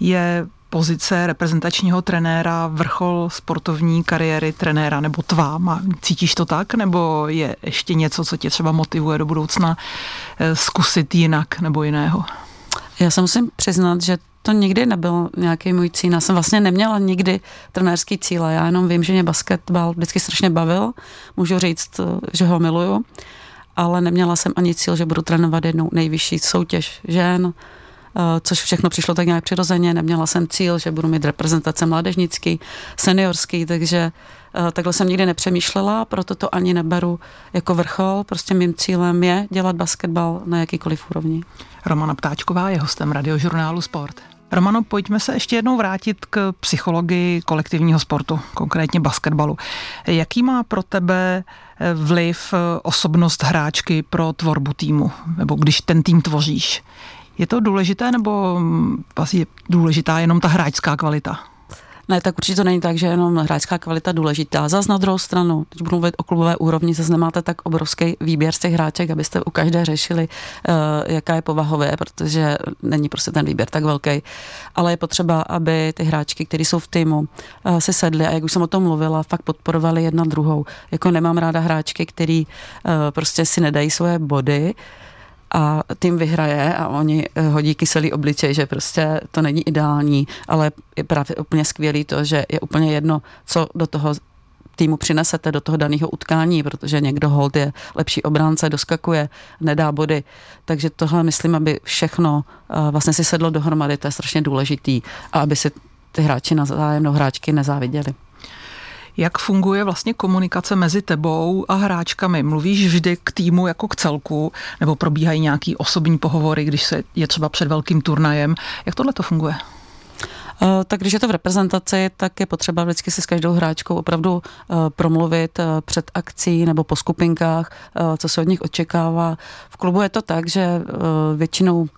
Je 0.00 0.46
pozice 0.70 1.26
reprezentačního 1.26 2.02
trenéra 2.02 2.66
vrchol 2.66 3.28
sportovní 3.32 4.04
kariéry 4.04 4.52
trenéra 4.52 5.00
nebo 5.00 5.22
tvá? 5.22 5.58
Cítíš 6.00 6.34
to 6.34 6.44
tak? 6.44 6.74
Nebo 6.74 7.24
je 7.28 7.56
ještě 7.62 7.94
něco, 7.94 8.24
co 8.24 8.36
tě 8.36 8.50
třeba 8.50 8.72
motivuje 8.72 9.18
do 9.18 9.26
budoucna 9.26 9.76
eh, 10.38 10.56
zkusit 10.56 11.14
jinak 11.14 11.60
nebo 11.60 11.82
jiného? 11.82 12.24
Já 13.00 13.10
se 13.10 13.20
musím 13.20 13.50
přiznat, 13.56 14.02
že 14.02 14.18
to 14.42 14.52
nikdy 14.52 14.86
nebyl 14.86 15.28
nějaký 15.36 15.72
můj 15.72 15.90
cíl. 15.90 16.12
Já 16.12 16.20
jsem 16.20 16.34
vlastně 16.34 16.60
neměla 16.60 16.98
nikdy 16.98 17.40
trenérský 17.72 18.18
cíl. 18.18 18.44
Já 18.44 18.66
jenom 18.66 18.88
vím, 18.88 19.02
že 19.02 19.12
mě 19.12 19.22
basketbal 19.22 19.92
vždycky 19.92 20.20
strašně 20.20 20.50
bavil. 20.50 20.92
Můžu 21.36 21.58
říct, 21.58 22.00
že 22.32 22.46
ho 22.46 22.58
miluju. 22.58 23.04
Ale 23.76 24.00
neměla 24.00 24.36
jsem 24.36 24.52
ani 24.56 24.74
cíl, 24.74 24.96
že 24.96 25.06
budu 25.06 25.22
trénovat 25.22 25.64
jednou 25.64 25.88
nejvyšší 25.92 26.38
soutěž 26.38 27.00
žen, 27.08 27.52
eh, 27.56 27.85
což 28.40 28.62
všechno 28.62 28.90
přišlo 28.90 29.14
tak 29.14 29.26
nějak 29.26 29.44
přirozeně. 29.44 29.94
Neměla 29.94 30.26
jsem 30.26 30.48
cíl, 30.48 30.78
že 30.78 30.90
budu 30.90 31.08
mít 31.08 31.24
reprezentace 31.24 31.86
mládežnický, 31.86 32.60
seniorský, 32.96 33.66
takže 33.66 34.12
eh, 34.68 34.72
takhle 34.72 34.92
jsem 34.92 35.08
nikdy 35.08 35.26
nepřemýšlela, 35.26 36.04
proto 36.04 36.34
to 36.34 36.54
ani 36.54 36.74
neberu 36.74 37.20
jako 37.52 37.74
vrchol. 37.74 38.24
Prostě 38.24 38.54
mým 38.54 38.74
cílem 38.74 39.24
je 39.24 39.46
dělat 39.50 39.76
basketbal 39.76 40.42
na 40.46 40.58
jakýkoliv 40.58 41.10
úrovni. 41.10 41.42
Romana 41.86 42.14
Ptáčková 42.14 42.70
je 42.70 42.80
hostem 42.80 43.12
radiožurnálu 43.12 43.80
Sport. 43.80 44.20
Romano, 44.52 44.82
pojďme 44.82 45.20
se 45.20 45.34
ještě 45.34 45.56
jednou 45.56 45.76
vrátit 45.76 46.24
k 46.24 46.52
psychologii 46.60 47.42
kolektivního 47.42 47.98
sportu, 47.98 48.40
konkrétně 48.54 49.00
basketbalu. 49.00 49.56
Jaký 50.06 50.42
má 50.42 50.62
pro 50.62 50.82
tebe 50.82 51.44
eh, 51.80 51.94
vliv 51.94 52.54
eh, 52.54 52.80
osobnost 52.82 53.42
hráčky 53.42 54.02
pro 54.02 54.32
tvorbu 54.32 54.72
týmu, 54.72 55.10
nebo 55.36 55.54
když 55.54 55.80
ten 55.80 56.02
tým 56.02 56.22
tvoříš? 56.22 56.82
Je 57.38 57.46
to 57.46 57.60
důležité, 57.60 58.12
nebo 58.12 58.60
mm, 58.60 59.04
vlastně 59.16 59.40
je 59.40 59.46
důležitá 59.70 60.18
jenom 60.18 60.40
ta 60.40 60.48
hráčská 60.48 60.96
kvalita? 60.96 61.38
Ne, 62.08 62.20
tak 62.20 62.38
určitě 62.38 62.56
to 62.56 62.64
není 62.64 62.80
tak, 62.80 62.98
že 62.98 63.06
jenom 63.06 63.36
hráčská 63.36 63.78
kvalita 63.78 64.12
důležitá. 64.12 64.68
Zas 64.68 64.86
na 64.88 64.98
druhou 64.98 65.18
stranu, 65.18 65.66
teď 65.68 65.82
budu 65.82 65.96
mluvit 65.96 66.14
o 66.18 66.22
klubové 66.22 66.56
úrovni, 66.56 66.94
zase 66.94 67.12
nemáte 67.12 67.42
tak 67.42 67.56
obrovský 67.64 68.16
výběr 68.20 68.52
z 68.52 68.58
těch 68.58 68.72
hráček, 68.72 69.10
abyste 69.10 69.40
u 69.40 69.50
každé 69.50 69.84
řešili, 69.84 70.28
uh, 70.68 70.74
jaká 71.14 71.34
je 71.34 71.42
povahové, 71.42 71.96
protože 71.96 72.56
není 72.82 73.08
prostě 73.08 73.30
ten 73.30 73.46
výběr 73.46 73.68
tak 73.68 73.84
velký. 73.84 74.22
Ale 74.74 74.92
je 74.92 74.96
potřeba, 74.96 75.42
aby 75.42 75.92
ty 75.96 76.04
hráčky, 76.04 76.46
které 76.46 76.64
jsou 76.64 76.78
v 76.78 76.88
týmu, 76.88 77.18
uh, 77.18 77.78
si 77.78 77.92
sedly 77.92 78.26
a 78.26 78.30
jak 78.30 78.44
už 78.44 78.52
jsem 78.52 78.62
o 78.62 78.66
tom 78.66 78.82
mluvila, 78.82 79.22
fakt 79.22 79.42
podporovali 79.42 80.04
jedna 80.04 80.24
druhou. 80.24 80.64
Jako 80.90 81.10
nemám 81.10 81.38
ráda 81.38 81.60
hráčky, 81.60 82.06
který 82.06 82.46
uh, 82.46 82.92
prostě 83.10 83.46
si 83.46 83.60
nedají 83.60 83.90
svoje 83.90 84.18
body, 84.18 84.74
a 85.54 85.82
tým 85.98 86.18
vyhraje 86.18 86.74
a 86.74 86.88
oni 86.88 87.28
eh, 87.34 87.48
hodí 87.48 87.74
kyselý 87.74 88.12
obličej, 88.12 88.54
že 88.54 88.66
prostě 88.66 89.20
to 89.30 89.42
není 89.42 89.68
ideální, 89.68 90.26
ale 90.48 90.70
je 90.96 91.04
právě 91.04 91.36
úplně 91.36 91.64
skvělý 91.64 92.04
to, 92.04 92.24
že 92.24 92.46
je 92.48 92.60
úplně 92.60 92.92
jedno, 92.92 93.22
co 93.46 93.66
do 93.74 93.86
toho 93.86 94.14
týmu 94.76 94.96
přinesete 94.96 95.52
do 95.52 95.60
toho 95.60 95.76
daného 95.76 96.08
utkání, 96.08 96.62
protože 96.62 97.00
někdo 97.00 97.28
hold 97.28 97.56
je 97.56 97.72
lepší 97.94 98.22
obránce, 98.22 98.68
doskakuje, 98.68 99.28
nedá 99.60 99.92
body. 99.92 100.24
Takže 100.64 100.90
tohle 100.90 101.22
myslím, 101.22 101.54
aby 101.54 101.80
všechno 101.82 102.44
eh, 102.70 102.90
vlastně 102.90 103.12
si 103.12 103.24
sedlo 103.24 103.50
dohromady, 103.50 103.96
to 103.96 104.06
je 104.06 104.12
strašně 104.12 104.42
důležitý 104.42 105.02
a 105.32 105.40
aby 105.40 105.56
si 105.56 105.70
ty 106.12 106.22
hráči 106.22 106.54
navzájem, 106.54 107.04
hráčky 107.04 107.52
nezáviděli. 107.52 108.14
Jak 109.16 109.38
funguje 109.38 109.84
vlastně 109.84 110.14
komunikace 110.14 110.76
mezi 110.76 111.02
tebou 111.02 111.64
a 111.68 111.74
hráčkami? 111.74 112.42
Mluvíš 112.42 112.86
vždy 112.86 113.16
k 113.24 113.32
týmu 113.32 113.66
jako 113.66 113.88
k 113.88 113.96
celku, 113.96 114.52
nebo 114.80 114.96
probíhají 114.96 115.40
nějaký 115.40 115.76
osobní 115.76 116.18
pohovory, 116.18 116.64
když 116.64 116.84
se 116.84 117.02
je 117.14 117.26
třeba 117.26 117.48
před 117.48 117.68
velkým 117.68 118.00
turnajem? 118.00 118.54
Jak 118.86 118.94
tohle 118.94 119.12
to 119.12 119.22
funguje? 119.22 119.54
Uh, 120.62 120.68
tak 120.86 121.00
když 121.00 121.12
je 121.12 121.20
to 121.20 121.28
v 121.28 121.30
reprezentaci, 121.30 122.10
tak 122.16 122.40
je 122.40 122.46
potřeba 122.46 122.84
vždycky 122.84 123.10
si 123.10 123.22
s 123.22 123.26
každou 123.26 123.52
hráčkou 123.52 123.94
opravdu 123.94 124.32
uh, 124.32 124.76
promluvit 124.88 125.58
uh, 125.58 125.64
před 125.80 126.10
akcí 126.14 126.64
nebo 126.64 126.84
po 126.84 126.96
skupinkách, 126.96 127.72
co 128.18 128.28
se 128.28 128.40
od 128.40 128.48
nich 128.48 128.60
očekává. 128.60 129.36
V 129.70 129.76
klubu 129.76 130.02
je 130.02 130.08
to 130.08 130.22
tak, 130.22 130.48
že 130.48 130.82
většinou 131.36 131.88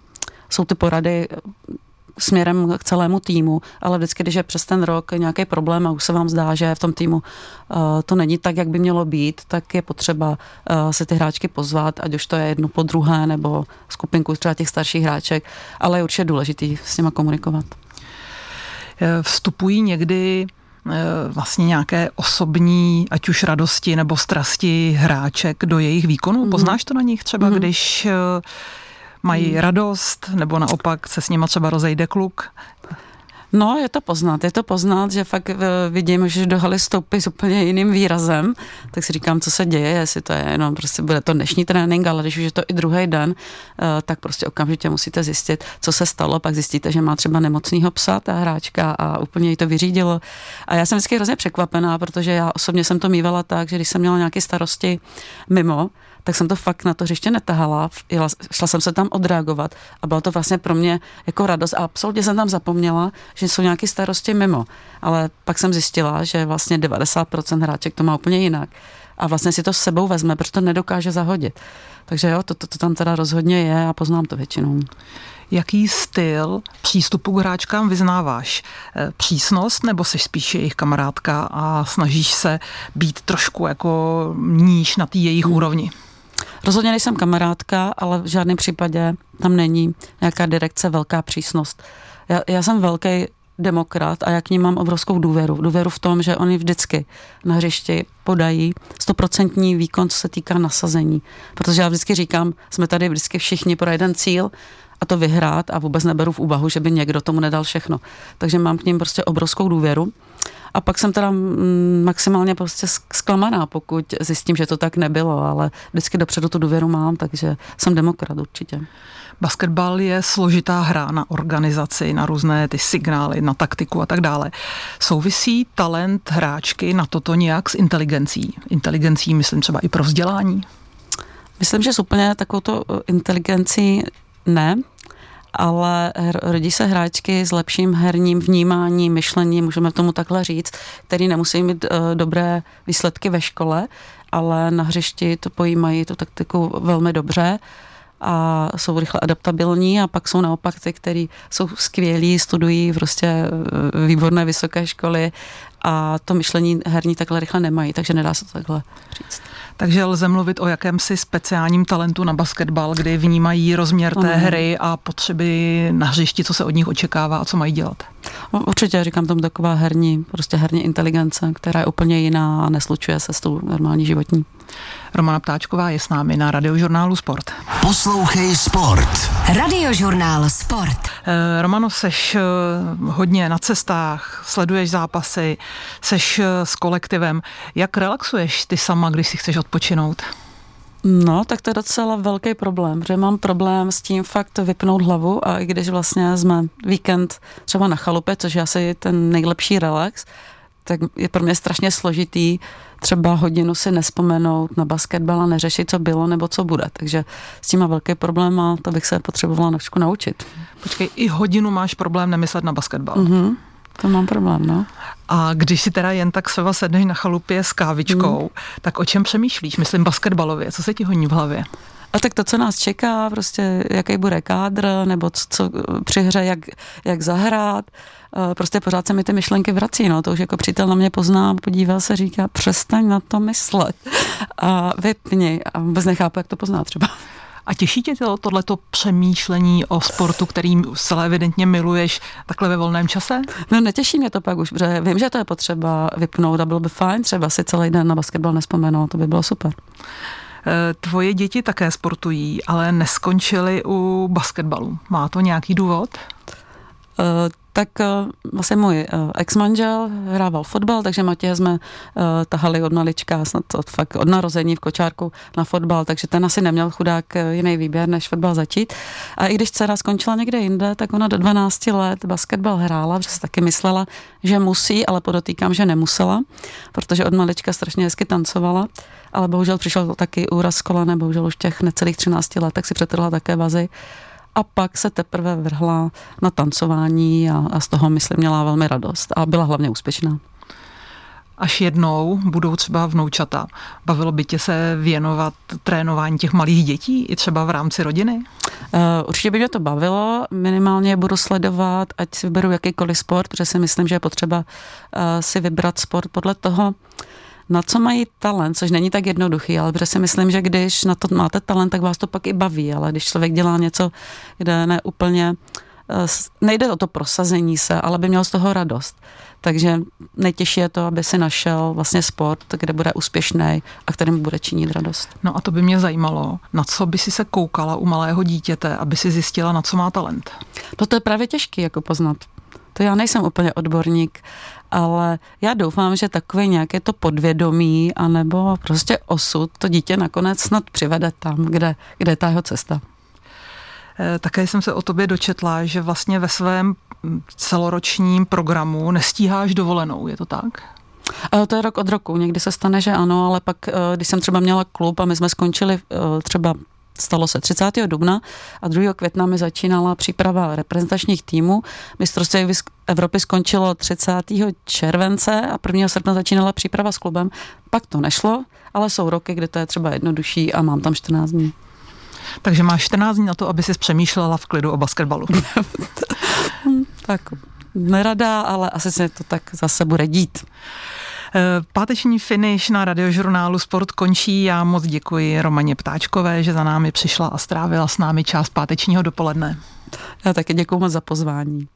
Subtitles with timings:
[0.50, 1.28] jsou ty porady
[2.18, 6.04] směrem k celému týmu, ale vždycky, když je přes ten rok nějaký problém a už
[6.04, 7.22] se vám zdá, že v tom týmu uh,
[8.04, 12.00] to není tak, jak by mělo být, tak je potřeba uh, se ty hráčky pozvat,
[12.00, 15.44] ať už to je jedno po druhé nebo skupinku třeba těch starších hráček,
[15.81, 17.64] ale je určitě důležitý s nima komunikovat.
[19.00, 20.46] Eh, vstupují někdy
[21.28, 26.44] vlastně nějaké osobní, ať už radosti nebo strasti hráček do jejich výkonu?
[26.44, 26.50] Mm-hmm.
[26.50, 27.57] Poznáš to na nich třeba, mm-hmm.
[27.57, 28.07] když
[29.22, 29.61] mají hmm.
[29.61, 32.50] radost, nebo naopak se s nima třeba rozejde kluk?
[33.52, 35.57] No, je to poznat, je to poznat, že fakt eh,
[35.90, 38.54] vidím, že do haly stoupí s úplně jiným výrazem,
[38.90, 42.07] tak si říkám, co se děje, jestli to je jenom prostě bude to dnešní trénink,
[42.07, 45.92] ale když už je to i druhý den, eh, tak prostě okamžitě musíte zjistit, co
[45.92, 49.66] se stalo, pak zjistíte, že má třeba nemocného psa ta hráčka a úplně jí to
[49.66, 50.20] vyřídilo.
[50.66, 53.88] A já jsem vždycky hrozně překvapená, protože já osobně jsem to mývala tak, že když
[53.88, 55.00] jsem měla nějaké starosti
[55.50, 55.90] mimo,
[56.28, 60.06] tak jsem to fakt na to hřiště netahala, jela, šla jsem se tam odreagovat a
[60.06, 63.86] bylo to vlastně pro mě jako radost a absolutně jsem tam zapomněla, že jsou nějaké
[63.86, 64.64] starosti mimo.
[65.02, 68.68] Ale pak jsem zjistila, že vlastně 90% hráček to má úplně jinak
[69.18, 71.60] a vlastně si to s sebou vezme, protože to nedokáže zahodit.
[72.04, 74.80] Takže jo, to, to, to tam teda rozhodně je a poznám to většinou.
[75.50, 78.62] Jaký styl přístupu k hráčkám vyznáváš?
[78.96, 82.60] Eh, přísnost nebo jsi spíš jejich kamarádka a snažíš se
[82.94, 85.54] být trošku jako níž na té jejich hmm.
[85.54, 85.90] úrovni?
[86.64, 91.82] Rozhodně nejsem kamarádka, ale v žádném případě tam není nějaká direkce, velká přísnost.
[92.28, 93.26] Já, já jsem velký
[93.58, 95.54] demokrat a já k ním mám obrovskou důvěru.
[95.54, 97.06] Důvěru v tom, že oni vždycky
[97.44, 101.22] na hřišti podají stoprocentní výkon, co se týká nasazení.
[101.54, 104.50] Protože já vždycky říkám, jsme tady vždycky všichni pro jeden cíl
[105.00, 108.00] a to vyhrát a vůbec neberu v úvahu, že by někdo tomu nedal všechno.
[108.38, 110.12] Takže mám k ním prostě obrovskou důvěru.
[110.74, 115.70] A pak jsem teda mm, maximálně prostě zklamaná, pokud zjistím, že to tak nebylo, ale
[115.92, 118.80] vždycky dopředu tu důvěru mám, takže jsem demokrat určitě.
[119.40, 124.50] Basketbal je složitá hra na organizaci, na různé ty signály, na taktiku a tak dále.
[125.00, 128.54] Souvisí talent hráčky na toto nějak s inteligencí?
[128.70, 130.62] Inteligencí myslím třeba i pro vzdělání?
[131.61, 134.02] Myslím, že s úplně takovou inteligencí
[134.46, 134.76] ne,
[135.58, 140.70] ale rodí se hráčky s lepším herním vnímáním, myšlením, můžeme tomu takhle říct,
[141.06, 143.88] který nemusí mít uh, dobré výsledky ve škole,
[144.32, 147.58] ale na hřišti to pojímají tu taktiku velmi dobře
[148.20, 154.07] a jsou rychle adaptabilní a pak jsou naopak ty, kteří jsou skvělí, studují prostě eh,
[154.07, 155.33] výborné vysoké školy
[155.85, 158.83] a to myšlení herní takhle rychle nemají, takže nedá se to takhle
[159.18, 159.42] říct.
[159.76, 164.96] Takže lze mluvit o jakémsi speciálním talentu na basketbal, kdy vnímají rozměr té hry a
[164.96, 168.02] potřeby na hřišti, co se od nich očekává a co mají dělat.
[168.50, 173.33] Určitě říkám tomu taková herní, prostě herní inteligence, která je úplně jiná a neslučuje se
[173.33, 174.44] s tou normální životní.
[175.14, 177.50] Romana Ptáčková je s námi na radiožurnálu Sport.
[177.80, 179.30] Poslouchej Sport.
[179.56, 181.08] Radiožurnál Sport.
[181.26, 182.40] Eh, Romano, seš eh,
[183.00, 185.56] hodně na cestách, sleduješ zápasy,
[186.00, 187.42] seš eh, s kolektivem.
[187.74, 190.22] Jak relaxuješ ty sama, když si chceš odpočinout?
[191.04, 195.48] No, tak to je docela velký problém, protože mám problém s tím fakt vypnout hlavu
[195.48, 200.24] a i když vlastně jsme víkend třeba na chalupě, což je asi ten nejlepší relax,
[200.88, 202.59] tak je pro mě strašně složitý
[203.01, 206.85] třeba hodinu si nespomenout na basketbal a neřešit, co bylo nebo co bude.
[206.92, 207.24] Takže
[207.61, 210.46] s tím má velký problém a to bych se potřebovala trošku naučit.
[210.83, 213.16] Počkej, i hodinu máš problém nemyslet na basketbal.
[213.16, 213.57] Mm-hmm.
[214.03, 214.87] To mám problém, no.
[215.29, 218.48] A když si teda jen tak sova sedneš na chalupě s kávičkou, mm.
[218.81, 219.77] tak o čem přemýšlíš?
[219.77, 221.64] Myslím basketbalově, co se ti honí v hlavě?
[222.12, 225.70] A tak to, co nás čeká, prostě jaký bude kádr, nebo co, co
[226.05, 226.59] při hře, jak,
[227.05, 227.85] jak zahrát,
[228.54, 231.54] prostě pořád se mi ty myšlenky vrací, no, to už jako přítel na mě pozná,
[231.54, 233.96] podívá se, říká, přestaň na to myslet
[234.58, 237.08] a vypni a vůbec nechápu, jak to pozná třeba.
[237.66, 243.08] A těší tě to, tohleto přemýšlení o sportu, kterým zcela evidentně miluješ takhle ve volném
[243.08, 243.42] čase?
[243.70, 246.80] No netěší mě to pak už, protože vím, že to je potřeba vypnout a bylo
[246.80, 249.72] by fajn třeba si celý den na basketbal nespomenout, to by bylo super.
[250.66, 254.98] Eh, tvoje děti také sportují, ale neskončily u basketbalu.
[255.10, 256.10] Má to nějaký důvod?
[257.18, 257.24] Uh,
[257.78, 261.78] tak uh, vlastně můj uh, ex-manžel hrával fotbal, takže Matěje jsme uh,
[262.48, 266.60] tahali od malička, snad od, fakt od narození v kočárku na fotbal, takže ten asi
[266.60, 268.92] neměl chudák jiný výběr, než fotbal začít.
[269.36, 273.30] A i když dcera skončila někde jinde, tak ona do 12 let basketbal hrála, protože
[273.30, 274.06] si taky myslela,
[274.42, 276.42] že musí, ale podotýkám, že nemusela,
[276.92, 278.88] protože od malička strašně hezky tancovala,
[279.32, 283.30] ale bohužel přišel taky úraz kolene, bohužel už těch necelých 13 let, tak si přetrhla
[283.30, 283.88] také vazy
[284.54, 286.11] a pak se teprve vrhla
[286.42, 290.38] na tancování a, a z toho, myslím, měla velmi radost a byla hlavně úspěšná.
[291.58, 293.66] Až jednou budou třeba vnoučata.
[294.06, 298.32] Bavilo by tě se věnovat trénování těch malých dětí i třeba v rámci rodiny?
[298.34, 303.64] Uh, určitě by mě to bavilo, minimálně budu sledovat, ať si vyberu jakýkoliv sport, protože
[303.64, 304.64] si myslím, že je potřeba uh,
[305.40, 306.94] si vybrat sport podle toho,
[307.68, 311.14] na co mají talent, což není tak jednoduchý, ale protože si myslím, že když na
[311.14, 314.12] to máte talent, tak vás to pak i baví, ale když člověk dělá něco,
[314.59, 315.54] kde ne úplně
[316.11, 316.26] eh,
[316.61, 319.16] nejde o to prosazení se, ale by měl z toho radost.
[319.61, 320.00] Takže
[320.37, 324.92] nejtěžší je to, aby si našel vlastně sport, kde bude úspěšný a kterým bude činit
[324.92, 325.28] radost.
[325.42, 328.96] No a to by mě zajímalo, na co by si se koukala u malého dítěte,
[328.96, 330.50] aby si zjistila, na co má talent.
[331.00, 332.37] No to je právě těžké jako poznat.
[332.92, 334.40] To já nejsem úplně odborník
[334.90, 340.90] ale já doufám, že takové nějaké to podvědomí anebo prostě osud to dítě nakonec snad
[340.90, 343.01] přivede tam, kde, kde je ta jeho cesta.
[344.20, 346.94] Eh, také jsem se o tobě dočetla, že vlastně ve svém
[347.57, 350.83] celoročním programu nestíháš dovolenou, je to tak?
[351.55, 352.37] Eh, to je rok od roku.
[352.37, 355.37] Někdy se stane, že ano, ale pak, eh, když jsem třeba měla klub a my
[355.37, 355.98] jsme skončili
[356.42, 356.74] třeba
[357.20, 358.07] Stalo se 30.
[358.07, 358.40] dubna
[358.83, 359.14] a 2.
[359.14, 361.83] května mi začínala příprava reprezentačních týmů.
[362.18, 362.66] Mistrovství
[363.07, 364.33] Evropy skončilo 30.
[364.85, 366.09] července a 1.
[366.09, 367.50] srpna začínala příprava s klubem.
[367.90, 371.50] Pak to nešlo, ale jsou roky, kdy to je třeba jednodušší a mám tam 14
[371.50, 371.72] dní.
[372.62, 375.46] Takže máš 14 dní na to, aby si přemýšlela v klidu o basketbalu.
[377.26, 377.40] tak
[377.94, 380.64] nerada, ale asi se to tak zase bude dít.
[381.54, 381.61] Eh,
[381.92, 384.64] páteční finish na radiožurnálu Sport končí.
[384.64, 389.22] Já moc děkuji Romaně Ptáčkové, že za námi přišla a strávila s námi část pátečního
[389.22, 389.78] dopoledne.
[390.44, 391.88] Já taky děkuji moc za pozvání.